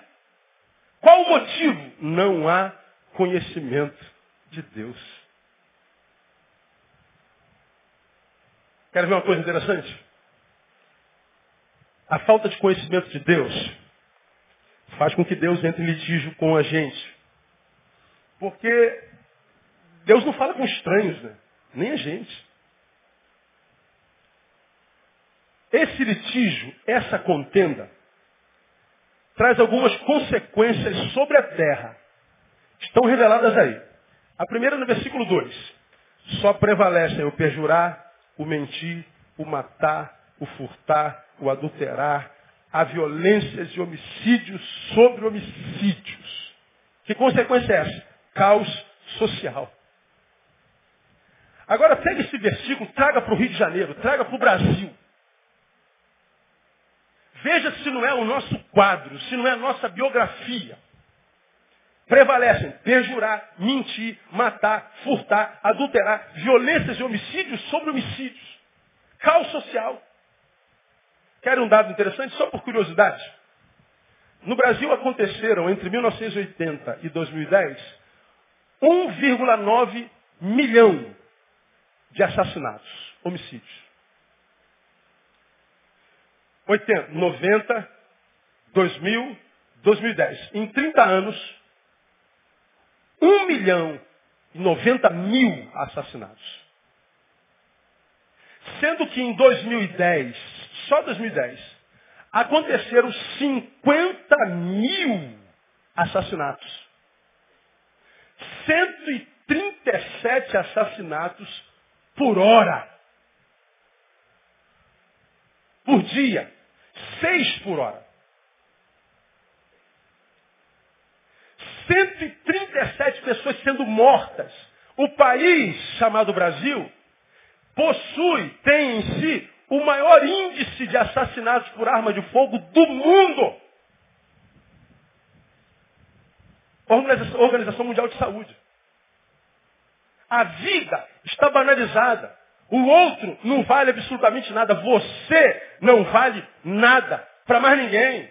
Qual 1.01 1.23
o 1.23 1.31
motivo? 1.31 1.93
Não 2.01 2.49
há 2.49 2.73
conhecimento 3.15 4.07
de 4.53 4.63
Deus. 4.63 5.18
Quer 8.93 9.07
ver 9.07 9.15
uma 9.15 9.23
coisa 9.23 9.41
interessante? 9.41 10.07
A 12.09 12.19
falta 12.21 12.49
de 12.49 12.57
conhecimento 12.59 13.09
de 13.11 13.19
Deus 13.21 13.73
faz 14.97 15.15
com 15.15 15.25
que 15.25 15.35
Deus 15.35 15.63
entre 15.63 15.83
em 15.83 15.87
litígio 15.87 16.35
com 16.37 16.57
a 16.57 16.63
gente. 16.63 17.17
Porque 18.39 19.05
Deus 20.05 20.25
não 20.25 20.33
fala 20.33 20.55
com 20.55 20.65
estranhos, 20.65 21.23
né? 21.23 21.37
nem 21.75 21.93
a 21.93 21.97
gente. 21.97 22.49
Esse 25.71 26.03
litígio, 26.03 26.75
essa 26.87 27.19
contenda, 27.19 27.91
traz 29.37 29.61
algumas 29.61 29.95
consequências 29.99 31.13
sobre 31.13 31.37
a 31.37 31.43
terra. 31.43 31.97
Estão 32.81 33.05
reveladas 33.05 33.57
aí. 33.57 33.83
A 34.39 34.47
primeira 34.47 34.79
no 34.79 34.87
versículo 34.87 35.27
2. 35.27 35.75
Só 36.41 36.55
prevalecem 36.55 37.25
o 37.25 37.33
perjurar, 37.33 38.08
o 38.39 38.47
mentir, 38.47 39.05
o 39.37 39.45
matar, 39.45 40.17
o 40.41 40.47
furtar, 40.47 41.25
o 41.41 41.51
adulterar, 41.51 42.31
a 42.73 42.85
violências 42.85 43.71
e 43.75 43.81
homicídios 43.81 44.63
sobre 44.95 45.27
homicídios. 45.27 46.55
Que 47.05 47.15
consequência 47.15 47.73
é 47.73 47.77
essa? 47.77 48.07
Caos 48.35 48.87
social. 49.19 49.73
Agora 51.67 51.97
pega 51.97 52.21
esse 52.21 52.39
versículo, 52.39 52.91
traga 52.93 53.21
para 53.21 53.35
o 53.35 53.37
Rio 53.37 53.49
de 53.49 53.57
Janeiro, 53.57 53.95
traga 53.97 54.25
para 54.25 54.35
o 54.35 54.39
Brasil. 54.39 54.91
Veja 57.43 57.73
se 57.83 57.91
não 57.91 58.05
é 58.05 58.15
o 58.15 58.25
nosso 58.25 58.59
quadro, 58.71 59.19
se 59.21 59.37
não 59.37 59.47
é 59.47 59.53
a 59.53 59.57
nossa 59.57 59.89
biografia. 59.89 60.79
Prevalecem 62.09 62.71
perjurar, 62.83 63.51
mentir, 63.59 64.19
matar, 64.33 64.91
furtar, 65.05 65.61
adulterar, 65.63 66.31
violências 66.37 66.99
e 66.99 67.03
homicídios 67.03 67.61
sobre 67.69 67.91
homicídios. 67.91 68.59
Caos 69.19 69.51
social. 69.51 70.03
Quer 71.43 71.59
um 71.59 71.69
dado 71.69 71.93
interessante? 71.93 72.35
Só 72.37 72.47
por 72.47 72.63
curiosidade. 72.63 73.23
No 74.43 74.57
Brasil 74.57 74.91
aconteceram, 74.93 75.69
entre 75.69 75.91
1980 75.91 77.01
e 77.03 77.09
2010, 77.11 77.99
1,9 78.83 80.11
milhão 80.41 81.15
de 82.13 82.23
assassinatos, 82.23 83.17
homicídios. 83.23 83.89
80, 86.67 87.09
90, 87.13 87.89
2000, 88.73 89.39
2010. 89.83 90.51
Em 90.55 90.67
30 90.69 91.03
anos, 91.03 91.58
1 93.21 93.47
milhão 93.47 94.01
e 94.55 94.59
90 94.59 95.11
mil 95.11 95.71
assassinatos. 95.75 96.69
Sendo 98.81 99.07
que 99.09 99.21
em 99.21 99.35
2010, 99.35 100.37
só 100.89 101.03
2010, 101.03 101.79
aconteceram 102.33 103.13
50 103.13 104.47
mil 104.47 105.39
assassinatos. 105.97 106.89
137 108.67 110.57
assassinatos 110.57 111.65
por 112.15 112.39
hora. 112.39 112.89
Por 115.85 116.03
dia. 116.03 116.53
Seis 117.21 117.59
por 117.61 117.79
hora. 117.79 118.08
137 121.89 123.23
pessoas 123.23 123.61
sendo 123.63 123.85
mortas. 123.85 124.53
O 124.97 125.09
país 125.11 125.77
chamado 125.99 126.33
Brasil 126.33 126.93
possui, 127.75 128.51
tem 128.65 128.99
em 128.99 129.03
si, 129.21 129.51
o 129.71 129.85
maior 129.85 130.25
índice 130.25 130.87
de 130.87 130.97
assassinatos 130.97 131.69
por 131.71 131.89
arma 131.89 132.13
de 132.13 132.23
fogo 132.31 132.59
do 132.59 132.87
mundo. 132.87 133.57
Organização, 136.89 137.41
Organização 137.41 137.85
Mundial 137.85 138.09
de 138.09 138.17
Saúde. 138.17 138.57
A 140.29 140.45
vida 140.45 141.09
está 141.25 141.51
banalizada. 141.51 142.37
O 142.71 142.85
outro 142.85 143.39
não 143.45 143.63
vale 143.65 143.91
absolutamente 143.91 144.53
nada. 144.53 144.75
Você 144.75 145.63
não 145.81 146.05
vale 146.05 146.47
nada 146.65 147.27
para 147.47 147.61
mais 147.61 147.79
ninguém. 147.79 148.31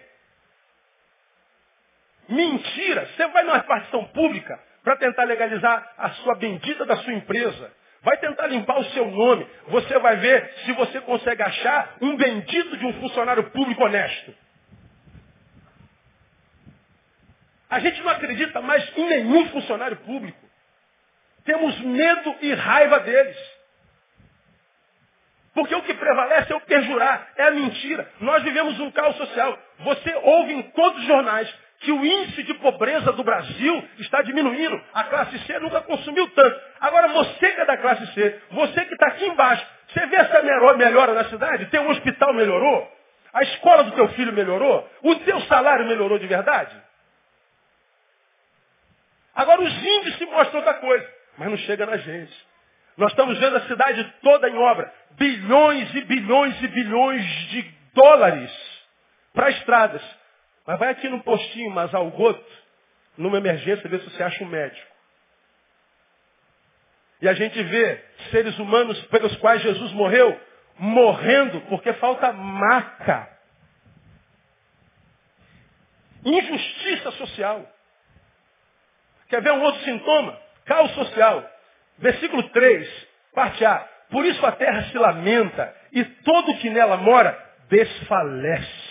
Mentira. 2.28 2.97
Você 3.18 3.26
vai 3.26 3.42
numa 3.42 3.56
repartição 3.56 4.04
pública 4.04 4.60
para 4.84 4.94
tentar 4.94 5.24
legalizar 5.24 5.92
a 5.98 6.10
sua 6.10 6.36
bendita 6.36 6.86
da 6.86 6.96
sua 6.98 7.12
empresa. 7.12 7.72
Vai 8.00 8.16
tentar 8.18 8.46
limpar 8.46 8.78
o 8.78 8.84
seu 8.92 9.10
nome. 9.10 9.44
Você 9.66 9.98
vai 9.98 10.16
ver 10.18 10.54
se 10.64 10.72
você 10.74 11.00
consegue 11.00 11.42
achar 11.42 11.96
um 12.00 12.16
bendito 12.16 12.76
de 12.76 12.86
um 12.86 12.92
funcionário 13.00 13.50
público 13.50 13.82
honesto. 13.82 14.32
A 17.68 17.80
gente 17.80 18.00
não 18.02 18.10
acredita 18.10 18.60
mais 18.60 18.88
em 18.96 19.08
nenhum 19.08 19.48
funcionário 19.48 19.96
público. 19.96 20.48
Temos 21.44 21.76
medo 21.80 22.36
e 22.40 22.54
raiva 22.54 23.00
deles. 23.00 23.36
Porque 25.54 25.74
o 25.74 25.82
que 25.82 25.94
prevalece 25.94 26.52
é 26.52 26.56
o 26.56 26.60
perjurar, 26.60 27.32
é 27.36 27.42
a 27.48 27.50
mentira. 27.50 28.08
Nós 28.20 28.44
vivemos 28.44 28.78
um 28.78 28.92
caos 28.92 29.16
social. 29.16 29.58
Você 29.80 30.14
ouve 30.22 30.52
em 30.52 30.62
todos 30.70 31.00
os 31.00 31.06
jornais 31.06 31.52
que 31.80 31.92
o 31.92 32.04
índice 32.04 32.42
de 32.42 32.54
pobreza 32.54 33.12
do 33.12 33.22
Brasil 33.22 33.88
está 33.98 34.20
diminuindo. 34.22 34.80
A 34.92 35.04
classe 35.04 35.38
C 35.40 35.58
nunca 35.60 35.80
consumiu 35.82 36.28
tanto. 36.30 36.60
Agora 36.80 37.08
você 37.08 37.52
que 37.52 37.60
é 37.60 37.64
da 37.64 37.76
classe 37.76 38.06
C, 38.14 38.42
você 38.50 38.84
que 38.84 38.94
está 38.94 39.06
aqui 39.08 39.26
embaixo, 39.26 39.64
você 39.88 40.06
vê 40.06 40.16
essa 40.16 40.42
melhora 40.76 41.14
na 41.14 41.24
cidade? 41.24 41.66
Tem 41.66 41.80
um 41.80 41.90
hospital 41.90 42.34
melhorou? 42.34 42.92
A 43.32 43.42
escola 43.42 43.84
do 43.84 43.92
teu 43.92 44.08
filho 44.08 44.32
melhorou? 44.32 44.88
O 45.02 45.14
teu 45.16 45.40
salário 45.42 45.86
melhorou 45.86 46.18
de 46.18 46.26
verdade? 46.26 46.74
Agora 49.34 49.62
os 49.62 49.84
índices 49.84 50.28
mostram 50.28 50.56
outra 50.56 50.74
coisa, 50.74 51.08
mas 51.36 51.48
não 51.48 51.56
chega 51.58 51.86
na 51.86 51.96
gente. 51.96 52.48
Nós 52.96 53.12
estamos 53.12 53.38
vendo 53.38 53.56
a 53.56 53.66
cidade 53.68 54.14
toda 54.20 54.48
em 54.48 54.56
obra. 54.56 54.92
Bilhões 55.12 55.94
e 55.94 56.00
bilhões 56.00 56.60
e 56.60 56.66
bilhões 56.66 57.24
de 57.50 57.62
dólares 57.94 58.50
para 59.32 59.50
estradas. 59.50 60.02
Mas 60.68 60.78
vai 60.78 60.90
aqui 60.90 61.08
no 61.08 61.22
postinho 61.22 61.70
mas 61.70 61.94
ao 61.94 62.10
goto, 62.10 62.44
numa 63.16 63.38
emergência, 63.38 63.88
ver 63.88 64.00
se 64.00 64.10
você 64.10 64.22
acha 64.22 64.44
um 64.44 64.48
médico. 64.48 64.86
E 67.22 67.28
a 67.28 67.32
gente 67.32 67.60
vê 67.62 68.04
seres 68.30 68.58
humanos 68.58 69.00
pelos 69.06 69.34
quais 69.36 69.62
Jesus 69.62 69.92
morreu, 69.92 70.38
morrendo 70.78 71.62
porque 71.62 71.90
falta 71.94 72.34
maca. 72.34 73.30
Injustiça 76.22 77.12
social. 77.12 77.66
Quer 79.30 79.40
ver 79.40 79.52
um 79.52 79.62
outro 79.62 79.80
sintoma? 79.84 80.38
Caos 80.66 80.90
social. 80.92 81.50
Versículo 81.96 82.42
3, 82.50 83.08
parte 83.34 83.64
A. 83.64 83.88
Por 84.10 84.22
isso 84.26 84.44
a 84.44 84.52
terra 84.52 84.82
se 84.90 84.98
lamenta 84.98 85.74
e 85.92 86.04
todo 86.04 86.58
que 86.58 86.68
nela 86.68 86.98
mora 86.98 87.42
desfalece 87.70 88.87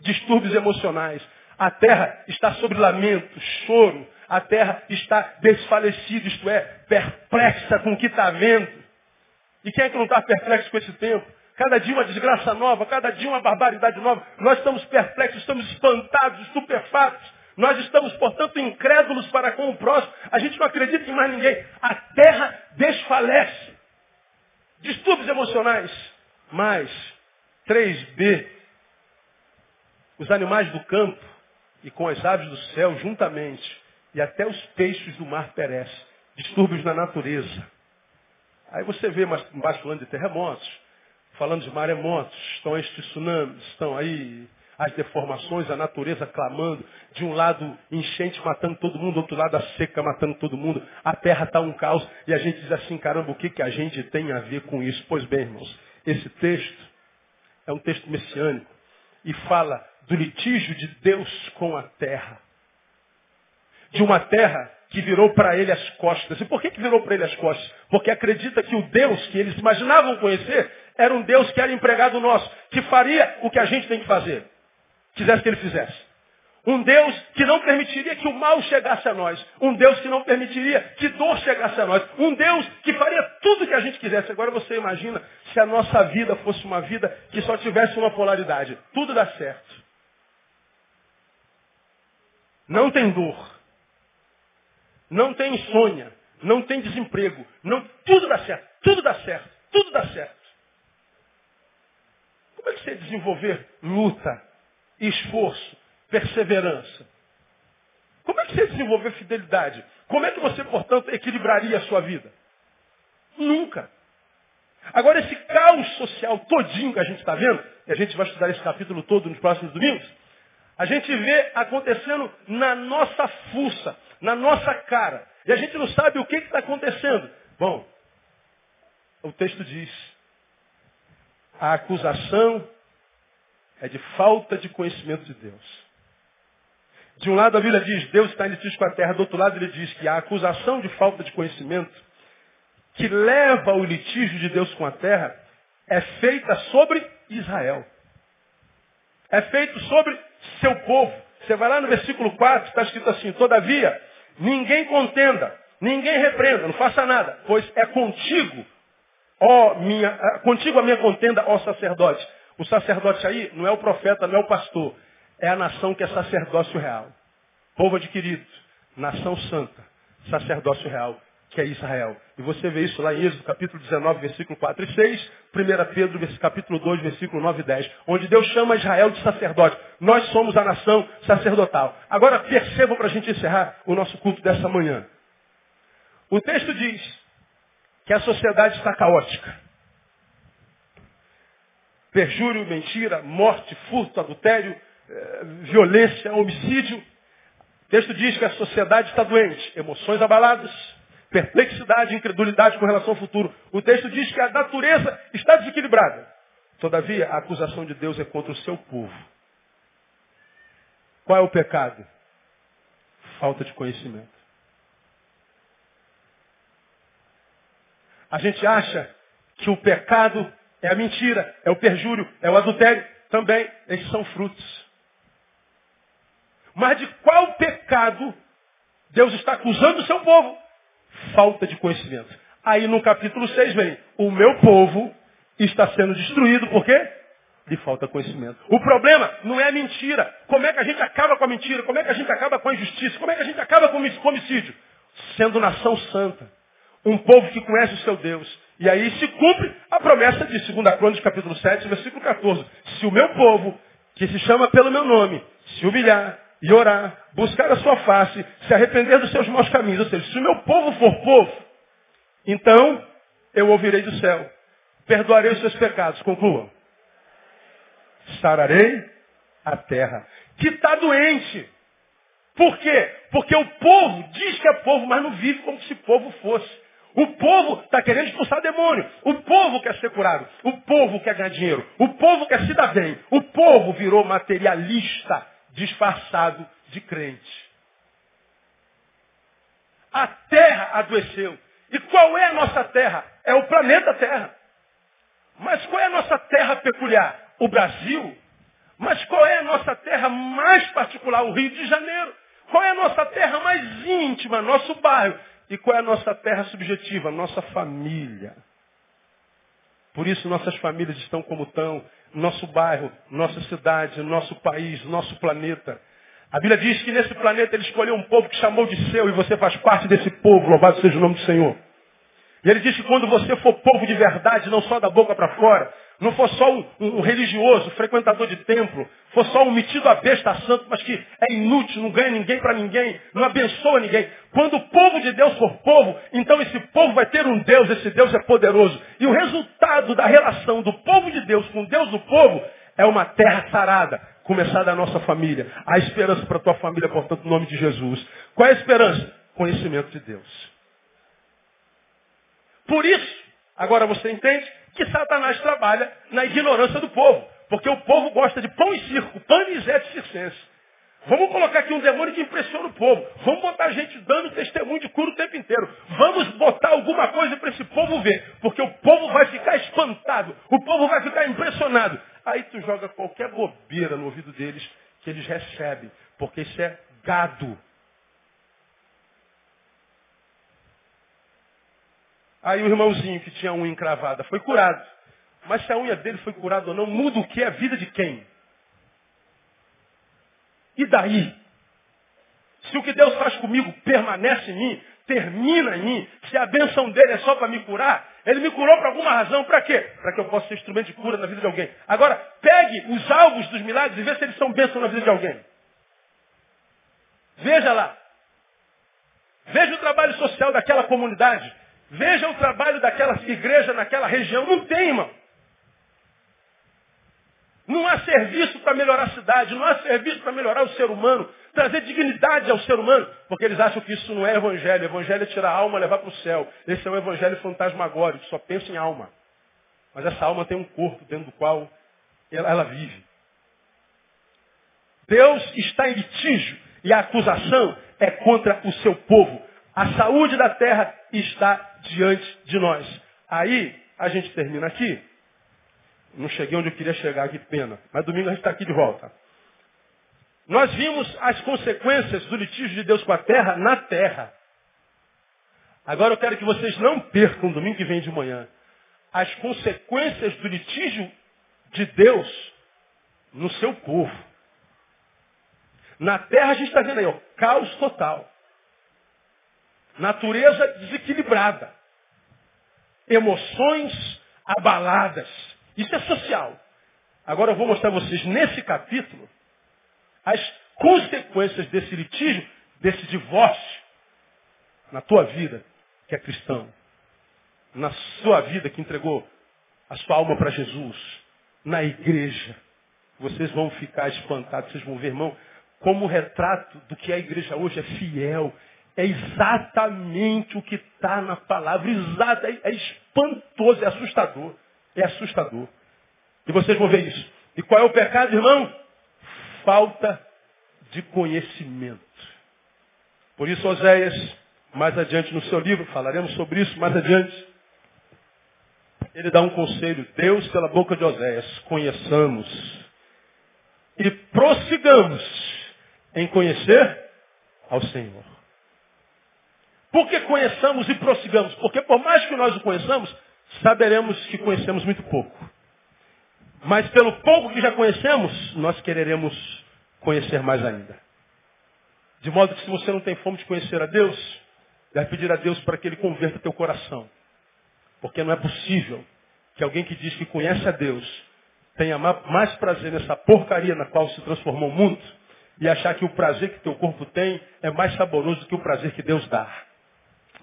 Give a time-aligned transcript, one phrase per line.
[0.00, 1.22] distúrbios emocionais.
[1.58, 4.06] A terra está sob lamento, choro.
[4.28, 8.68] A terra está desfalecida, isto é, perplexa com o que está vendo.
[9.64, 11.24] E quem é que não está perplexo com esse tempo?
[11.56, 14.24] Cada dia uma desgraça nova, cada dia uma barbaridade nova.
[14.38, 17.36] Nós estamos perplexos, estamos espantados, estupefatos.
[17.56, 20.12] Nós estamos, portanto, incrédulos para com o próximo.
[20.30, 21.64] A gente não acredita em mais ninguém.
[21.80, 23.74] A terra desfalece.
[24.82, 25.90] Distúrbios emocionais.
[26.52, 26.90] Mais
[27.66, 28.55] 3B
[30.18, 31.22] os animais do campo
[31.84, 33.82] e com as aves do céu juntamente,
[34.14, 36.06] e até os peixes do mar perecem.
[36.36, 37.66] Distúrbios na natureza.
[38.72, 40.80] Aí você vê mais embaixo falando de terremotos,
[41.38, 44.48] falando de maremotos, estão estes tsunamis, estão aí
[44.78, 49.56] as deformações, a natureza clamando, de um lado enchente matando todo mundo, do outro lado
[49.56, 52.98] a seca matando todo mundo, a terra está um caos, e a gente diz assim,
[52.98, 55.02] caramba, o que, que a gente tem a ver com isso?
[55.08, 56.86] Pois bem, irmãos, esse texto
[57.66, 58.70] é um texto messiânico
[59.24, 62.40] e fala do litígio de Deus com a terra.
[63.92, 66.40] De uma terra que virou para ele as costas.
[66.40, 67.70] E por que, que virou para ele as costas?
[67.90, 72.20] Porque acredita que o Deus que eles imaginavam conhecer era um Deus que era empregado
[72.20, 74.44] nosso, que faria o que a gente tem que fazer.
[75.14, 76.06] Quisesse que ele fizesse.
[76.66, 79.44] Um Deus que não permitiria que o mal chegasse a nós.
[79.60, 82.02] Um Deus que não permitiria que dor chegasse a nós.
[82.18, 84.32] Um Deus que faria tudo o que a gente quisesse.
[84.32, 88.76] Agora você imagina se a nossa vida fosse uma vida que só tivesse uma polaridade.
[88.92, 89.75] Tudo dá certo.
[92.68, 93.56] Não tem dor.
[95.10, 96.12] Não tem insônia.
[96.42, 97.46] Não tem desemprego.
[97.62, 98.66] Não, tudo dá certo.
[98.82, 99.48] Tudo dá certo.
[99.70, 100.36] Tudo dá certo.
[102.56, 104.42] Como é que você desenvolver luta,
[105.00, 105.76] esforço,
[106.10, 107.06] perseverança?
[108.24, 109.84] Como é que você desenvolver fidelidade?
[110.08, 112.32] Como é que você, portanto, equilibraria a sua vida?
[113.38, 113.90] Nunca.
[114.92, 118.50] Agora, esse caos social todinho que a gente está vendo, e a gente vai estudar
[118.50, 120.06] esse capítulo todo nos próximos domingos,
[120.78, 125.26] a gente vê acontecendo na nossa fuça, na nossa cara.
[125.46, 127.30] E a gente não sabe o que está acontecendo.
[127.58, 127.86] Bom,
[129.22, 129.90] o texto diz,
[131.58, 132.68] a acusação
[133.80, 135.86] é de falta de conhecimento de Deus.
[137.18, 139.14] De um lado a Bíblia diz, Deus está em litígio com a terra.
[139.14, 142.04] Do outro lado ele diz que a acusação de falta de conhecimento
[142.94, 145.34] que leva o litígio de Deus com a terra
[145.86, 147.86] é feita sobre Israel.
[149.30, 150.25] É feito sobre
[150.60, 151.12] seu povo.
[151.40, 154.00] Você vai lá no versículo 4, está escrito assim, todavia,
[154.38, 158.66] ninguém contenda, ninguém repreenda, não faça nada, pois é contigo,
[159.40, 160.10] ó minha,
[160.42, 162.26] contigo a minha contenda, ó sacerdote.
[162.58, 164.94] O sacerdote aí não é o profeta, não é o pastor.
[165.38, 167.08] É a nação que é sacerdócio real.
[167.76, 168.46] Povo adquirido,
[168.96, 169.84] nação santa,
[170.30, 171.20] sacerdócio real,
[171.56, 172.14] que é Israel.
[172.36, 176.38] E você vê isso lá em Êxodo capítulo 19, versículo 4 e 6, 1 Pedro
[176.38, 179.74] capítulo 2, versículo 9 e 10, onde Deus chama Israel de sacerdote.
[179.98, 181.98] Nós somos a nação sacerdotal.
[182.10, 185.06] Agora percebam para a gente encerrar o nosso culto dessa manhã.
[186.28, 187.20] O texto diz
[188.04, 189.66] que a sociedade está caótica
[192.12, 194.74] perjúrio, mentira, morte, furto, adultério,
[195.10, 196.96] eh, violência, homicídio.
[196.96, 200.95] O texto diz que a sociedade está doente, emoções abaladas,
[201.36, 203.54] perplexidade, incredulidade com relação ao futuro.
[203.70, 206.26] O texto diz que a natureza está desequilibrada.
[206.78, 209.12] Todavia, a acusação de Deus é contra o seu povo.
[211.26, 212.06] Qual é o pecado?
[213.38, 214.34] Falta de conhecimento.
[218.30, 219.14] A gente acha
[219.58, 223.06] que o pecado é a mentira, é o perjúrio, é o adultério.
[223.28, 224.86] Também, esses são frutos.
[226.74, 228.34] Mas de qual pecado
[229.10, 230.65] Deus está acusando o seu povo?
[231.34, 232.28] Falta de conhecimento.
[232.64, 235.14] Aí no capítulo 6 vem, o meu povo
[235.58, 237.08] está sendo destruído, por quê?
[237.68, 238.58] De falta de conhecimento.
[238.68, 240.32] O problema não é a mentira.
[240.46, 241.82] Como é que a gente acaba com a mentira?
[241.82, 243.18] Como é que a gente acaba com a injustiça?
[243.18, 244.74] Como é que a gente acaba com o homicídio?
[245.36, 246.50] Sendo nação santa.
[247.04, 248.66] Um povo que conhece o seu Deus.
[248.78, 252.64] E aí se cumpre a promessa de 2 Crônicas, capítulo 7, versículo 14.
[252.98, 253.78] Se o meu povo,
[254.16, 255.42] que se chama pelo meu nome,
[255.78, 260.06] se humilhar e orar, buscar a sua face, se arrepender dos seus maus caminhos, ou
[260.06, 261.52] seja, se o meu povo for povo,
[262.46, 263.04] então
[263.54, 264.50] eu ouvirei do céu,
[265.06, 266.20] perdoarei os seus pecados.
[266.22, 266.70] Concluam.
[268.40, 269.04] Sararei
[269.64, 270.26] a terra,
[270.58, 271.68] que está doente.
[272.54, 273.14] Por quê?
[273.30, 276.86] Porque o povo diz que é povo, mas não vive como se povo fosse.
[277.14, 279.08] O povo está querendo expulsar demônio.
[279.24, 280.46] O povo quer ser curado.
[280.64, 281.86] O povo quer ganhar dinheiro.
[281.98, 283.18] O povo quer se dar bem.
[283.30, 285.46] O povo virou materialista
[285.76, 287.70] disfarçado de crente.
[290.12, 291.58] A terra adoeceu.
[291.90, 293.24] E qual é a nossa terra?
[293.44, 294.54] É o planeta Terra.
[295.58, 297.54] Mas qual é a nossa terra peculiar?
[297.58, 298.36] O Brasil.
[298.98, 301.44] Mas qual é a nossa terra mais particular?
[301.44, 302.34] O Rio de Janeiro.
[302.70, 304.60] Qual é a nossa terra mais íntima?
[304.62, 305.38] Nosso bairro.
[305.70, 307.30] E qual é a nossa terra subjetiva?
[307.30, 308.56] Nossa família.
[310.14, 312.02] Por isso nossas famílias estão como estão,
[312.36, 315.98] nosso bairro, nossa cidade, nosso país, nosso planeta.
[316.52, 319.32] A Bíblia diz que nesse planeta ele escolheu um povo que chamou de seu e
[319.32, 321.85] você faz parte desse povo, louvado seja o nome do Senhor.
[322.66, 325.54] E ele diz que quando você for povo de verdade, não só da boca para
[325.54, 325.88] fora,
[326.20, 330.52] não for só um, um, religioso, frequentador de templo, for só um metido a besta
[330.66, 331.12] santo, mas que
[331.48, 334.28] é inútil, não ganha ninguém para ninguém, não abençoa ninguém.
[334.50, 338.10] Quando o povo de Deus for povo, então esse povo vai ter um Deus, esse
[338.10, 339.00] Deus é poderoso.
[339.20, 342.64] E o resultado da relação do povo de Deus com Deus do povo
[342.98, 345.68] é uma terra sarada, começar da nossa família.
[345.86, 348.26] Há esperança para a tua família, portanto, no nome de Jesus.
[348.56, 349.32] Qual é a esperança?
[349.54, 350.75] Conhecimento de Deus.
[352.86, 353.44] Por isso,
[353.76, 357.46] agora você entende que Satanás trabalha na ignorância do povo.
[357.68, 360.76] Porque o povo gosta de pão e circo, panisete circense.
[361.26, 363.26] Vamos colocar aqui um demônio que impressiona o povo.
[363.44, 365.88] Vamos botar gente dando testemunho de cura o tempo inteiro.
[366.10, 368.54] Vamos botar alguma coisa para esse povo ver.
[368.60, 370.56] Porque o povo vai ficar espantado.
[370.70, 372.20] O povo vai ficar impressionado.
[372.44, 374.88] Aí tu joga qualquer bobeira no ouvido deles
[375.22, 376.12] que eles recebem.
[376.38, 377.76] Porque isso é gado.
[382.66, 385.00] Aí o irmãozinho que tinha a unha encravada foi curado.
[385.66, 387.62] Mas se a unha dele foi curada ou não, muda o que?
[387.62, 388.44] A vida de quem?
[390.96, 391.54] E daí?
[392.90, 397.08] Se o que Deus faz comigo permanece em mim, termina em mim, se a benção
[397.10, 400.00] dele é só para me curar, ele me curou por alguma razão, para quê?
[400.20, 401.88] Para que eu possa ser instrumento de cura na vida de alguém.
[402.08, 405.30] Agora, pegue os alvos dos milagres e veja se eles são bênção na vida de
[405.30, 405.64] alguém.
[407.58, 408.18] Veja lá.
[409.66, 414.66] Veja o trabalho social daquela comunidade Veja o trabalho daquela igreja naquela região.
[414.66, 415.30] Não tem, irmão.
[417.86, 421.48] Não há serviço para melhorar a cidade, não há serviço para melhorar o ser humano,
[421.72, 425.04] trazer dignidade ao ser humano, porque eles acham que isso não é evangelho.
[425.04, 426.66] Evangelho é tirar a alma e levar para o céu.
[426.86, 429.30] Esse é um evangelho fantasmagórico, só pensa em alma.
[430.12, 431.88] Mas essa alma tem um corpo dentro do qual
[432.50, 433.24] ela, ela vive.
[435.28, 439.65] Deus está em litígio e a acusação é contra o seu povo.
[439.96, 443.22] A saúde da terra está diante de nós.
[443.48, 445.22] Aí, a gente termina aqui.
[446.34, 447.98] Não cheguei onde eu queria chegar, que pena.
[448.12, 449.32] Mas domingo a gente está aqui de volta.
[450.68, 454.52] Nós vimos as consequências do litígio de Deus com a terra na terra.
[456.04, 458.68] Agora eu quero que vocês não percam domingo que vem de manhã
[459.32, 461.30] as consequências do litígio
[461.92, 462.72] de Deus
[463.52, 464.44] no seu povo.
[466.18, 468.50] Na terra a gente está vendo aí, ó, caos total.
[470.18, 471.92] Natureza desequilibrada.
[473.28, 475.48] Emoções abaladas.
[475.96, 476.80] Isso é social.
[477.46, 479.48] Agora eu vou mostrar a vocês nesse capítulo
[480.44, 480.60] as
[480.94, 482.66] consequências desse litígio,
[483.00, 484.00] desse divórcio
[485.12, 485.84] na tua vida,
[486.28, 486.92] que é cristão.
[487.94, 488.10] Na
[488.42, 489.46] sua vida que entregou
[490.08, 491.16] a sua alma para Jesus.
[491.84, 492.76] Na igreja.
[493.38, 495.56] Vocês vão ficar espantados, vocês vão ver, irmão,
[496.00, 498.74] como retrato do que a igreja hoje é fiel.
[499.16, 502.10] É exatamente o que está na palavra.
[502.10, 504.74] Exato, é, é espantoso, é assustador.
[505.14, 505.88] É assustador.
[506.66, 507.52] E vocês vão ver isso.
[507.76, 508.94] E qual é o pecado, irmão?
[509.84, 510.40] Falta
[511.12, 512.20] de conhecimento.
[513.56, 514.34] Por isso, Oséias,
[514.94, 517.68] mais adiante no seu livro, falaremos sobre isso mais adiante.
[519.34, 523.06] Ele dá um conselho, Deus pela boca de Oséias, conheçamos
[524.18, 525.42] e prossigamos
[526.34, 527.24] em conhecer
[527.88, 528.55] ao Senhor.
[530.12, 531.74] Por que conheçamos e prossigamos?
[531.76, 533.34] Porque por mais que nós o conheçamos,
[533.82, 535.70] saberemos que conhecemos muito pouco.
[536.84, 539.84] Mas pelo pouco que já conhecemos, nós quereremos
[540.20, 541.18] conhecer mais ainda.
[542.40, 544.60] De modo que se você não tem fome de conhecer a Deus,
[545.12, 547.28] deve pedir a Deus para que Ele converta teu coração.
[548.20, 549.24] Porque não é possível
[549.76, 551.44] que alguém que diz que conhece a Deus
[551.96, 555.20] tenha mais prazer nessa porcaria na qual se transformou o mundo
[555.80, 558.82] e achar que o prazer que teu corpo tem é mais saboroso do que o
[558.82, 559.85] prazer que Deus dá.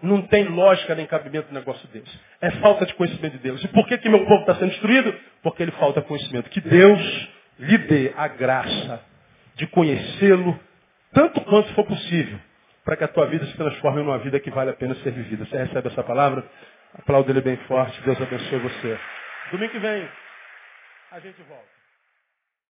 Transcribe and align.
Não 0.04 0.22
tem 0.24 0.44
lógica 0.44 0.94
nem 0.94 1.06
cabimento 1.06 1.48
no 1.48 1.58
negócio 1.58 1.88
desse. 1.88 2.20
É 2.42 2.52
falta 2.52 2.86
de 2.86 2.94
conhecimento 2.94 3.38
de 3.38 3.40
Deus. 3.40 3.64
E 3.64 3.68
por 3.70 3.88
que, 3.88 3.98
que 3.98 4.10
meu 4.10 4.26
povo 4.26 4.42
está 4.42 4.56
sendo 4.56 4.72
destruído? 4.72 5.16
Porque 5.42 5.64
ele 5.64 5.72
falta 5.72 6.02
conhecimento. 6.02 6.50
Que 6.50 6.60
Deus 6.60 7.30
lhe 7.58 7.78
dê 7.78 8.14
a 8.18 8.28
graça 8.28 9.02
de 9.56 9.66
conhecê-lo 9.68 10.60
tanto 11.14 11.40
quanto 11.42 11.74
for 11.74 11.86
possível, 11.86 12.40
para 12.84 12.98
que 12.98 13.04
a 13.04 13.08
tua 13.08 13.28
vida 13.28 13.46
se 13.46 13.56
transforme 13.56 14.02
numa 14.02 14.18
vida 14.18 14.40
que 14.40 14.52
vale 14.52 14.72
a 14.72 14.74
pena 14.74 14.96
ser 14.96 15.12
vivida. 15.12 15.46
Você 15.46 15.58
recebe 15.58 15.88
essa 15.88 16.04
palavra? 16.04 16.44
Aplauda 16.96 17.32
ele 17.32 17.42
bem 17.42 17.56
forte. 17.68 18.02
Deus 18.02 18.22
abençoe 18.22 18.60
você. 18.60 19.00
Domingo 19.52 19.72
que 19.72 19.80
vem, 19.80 20.10
a 21.12 21.20
gente 21.20 21.42
volta. 21.44 21.73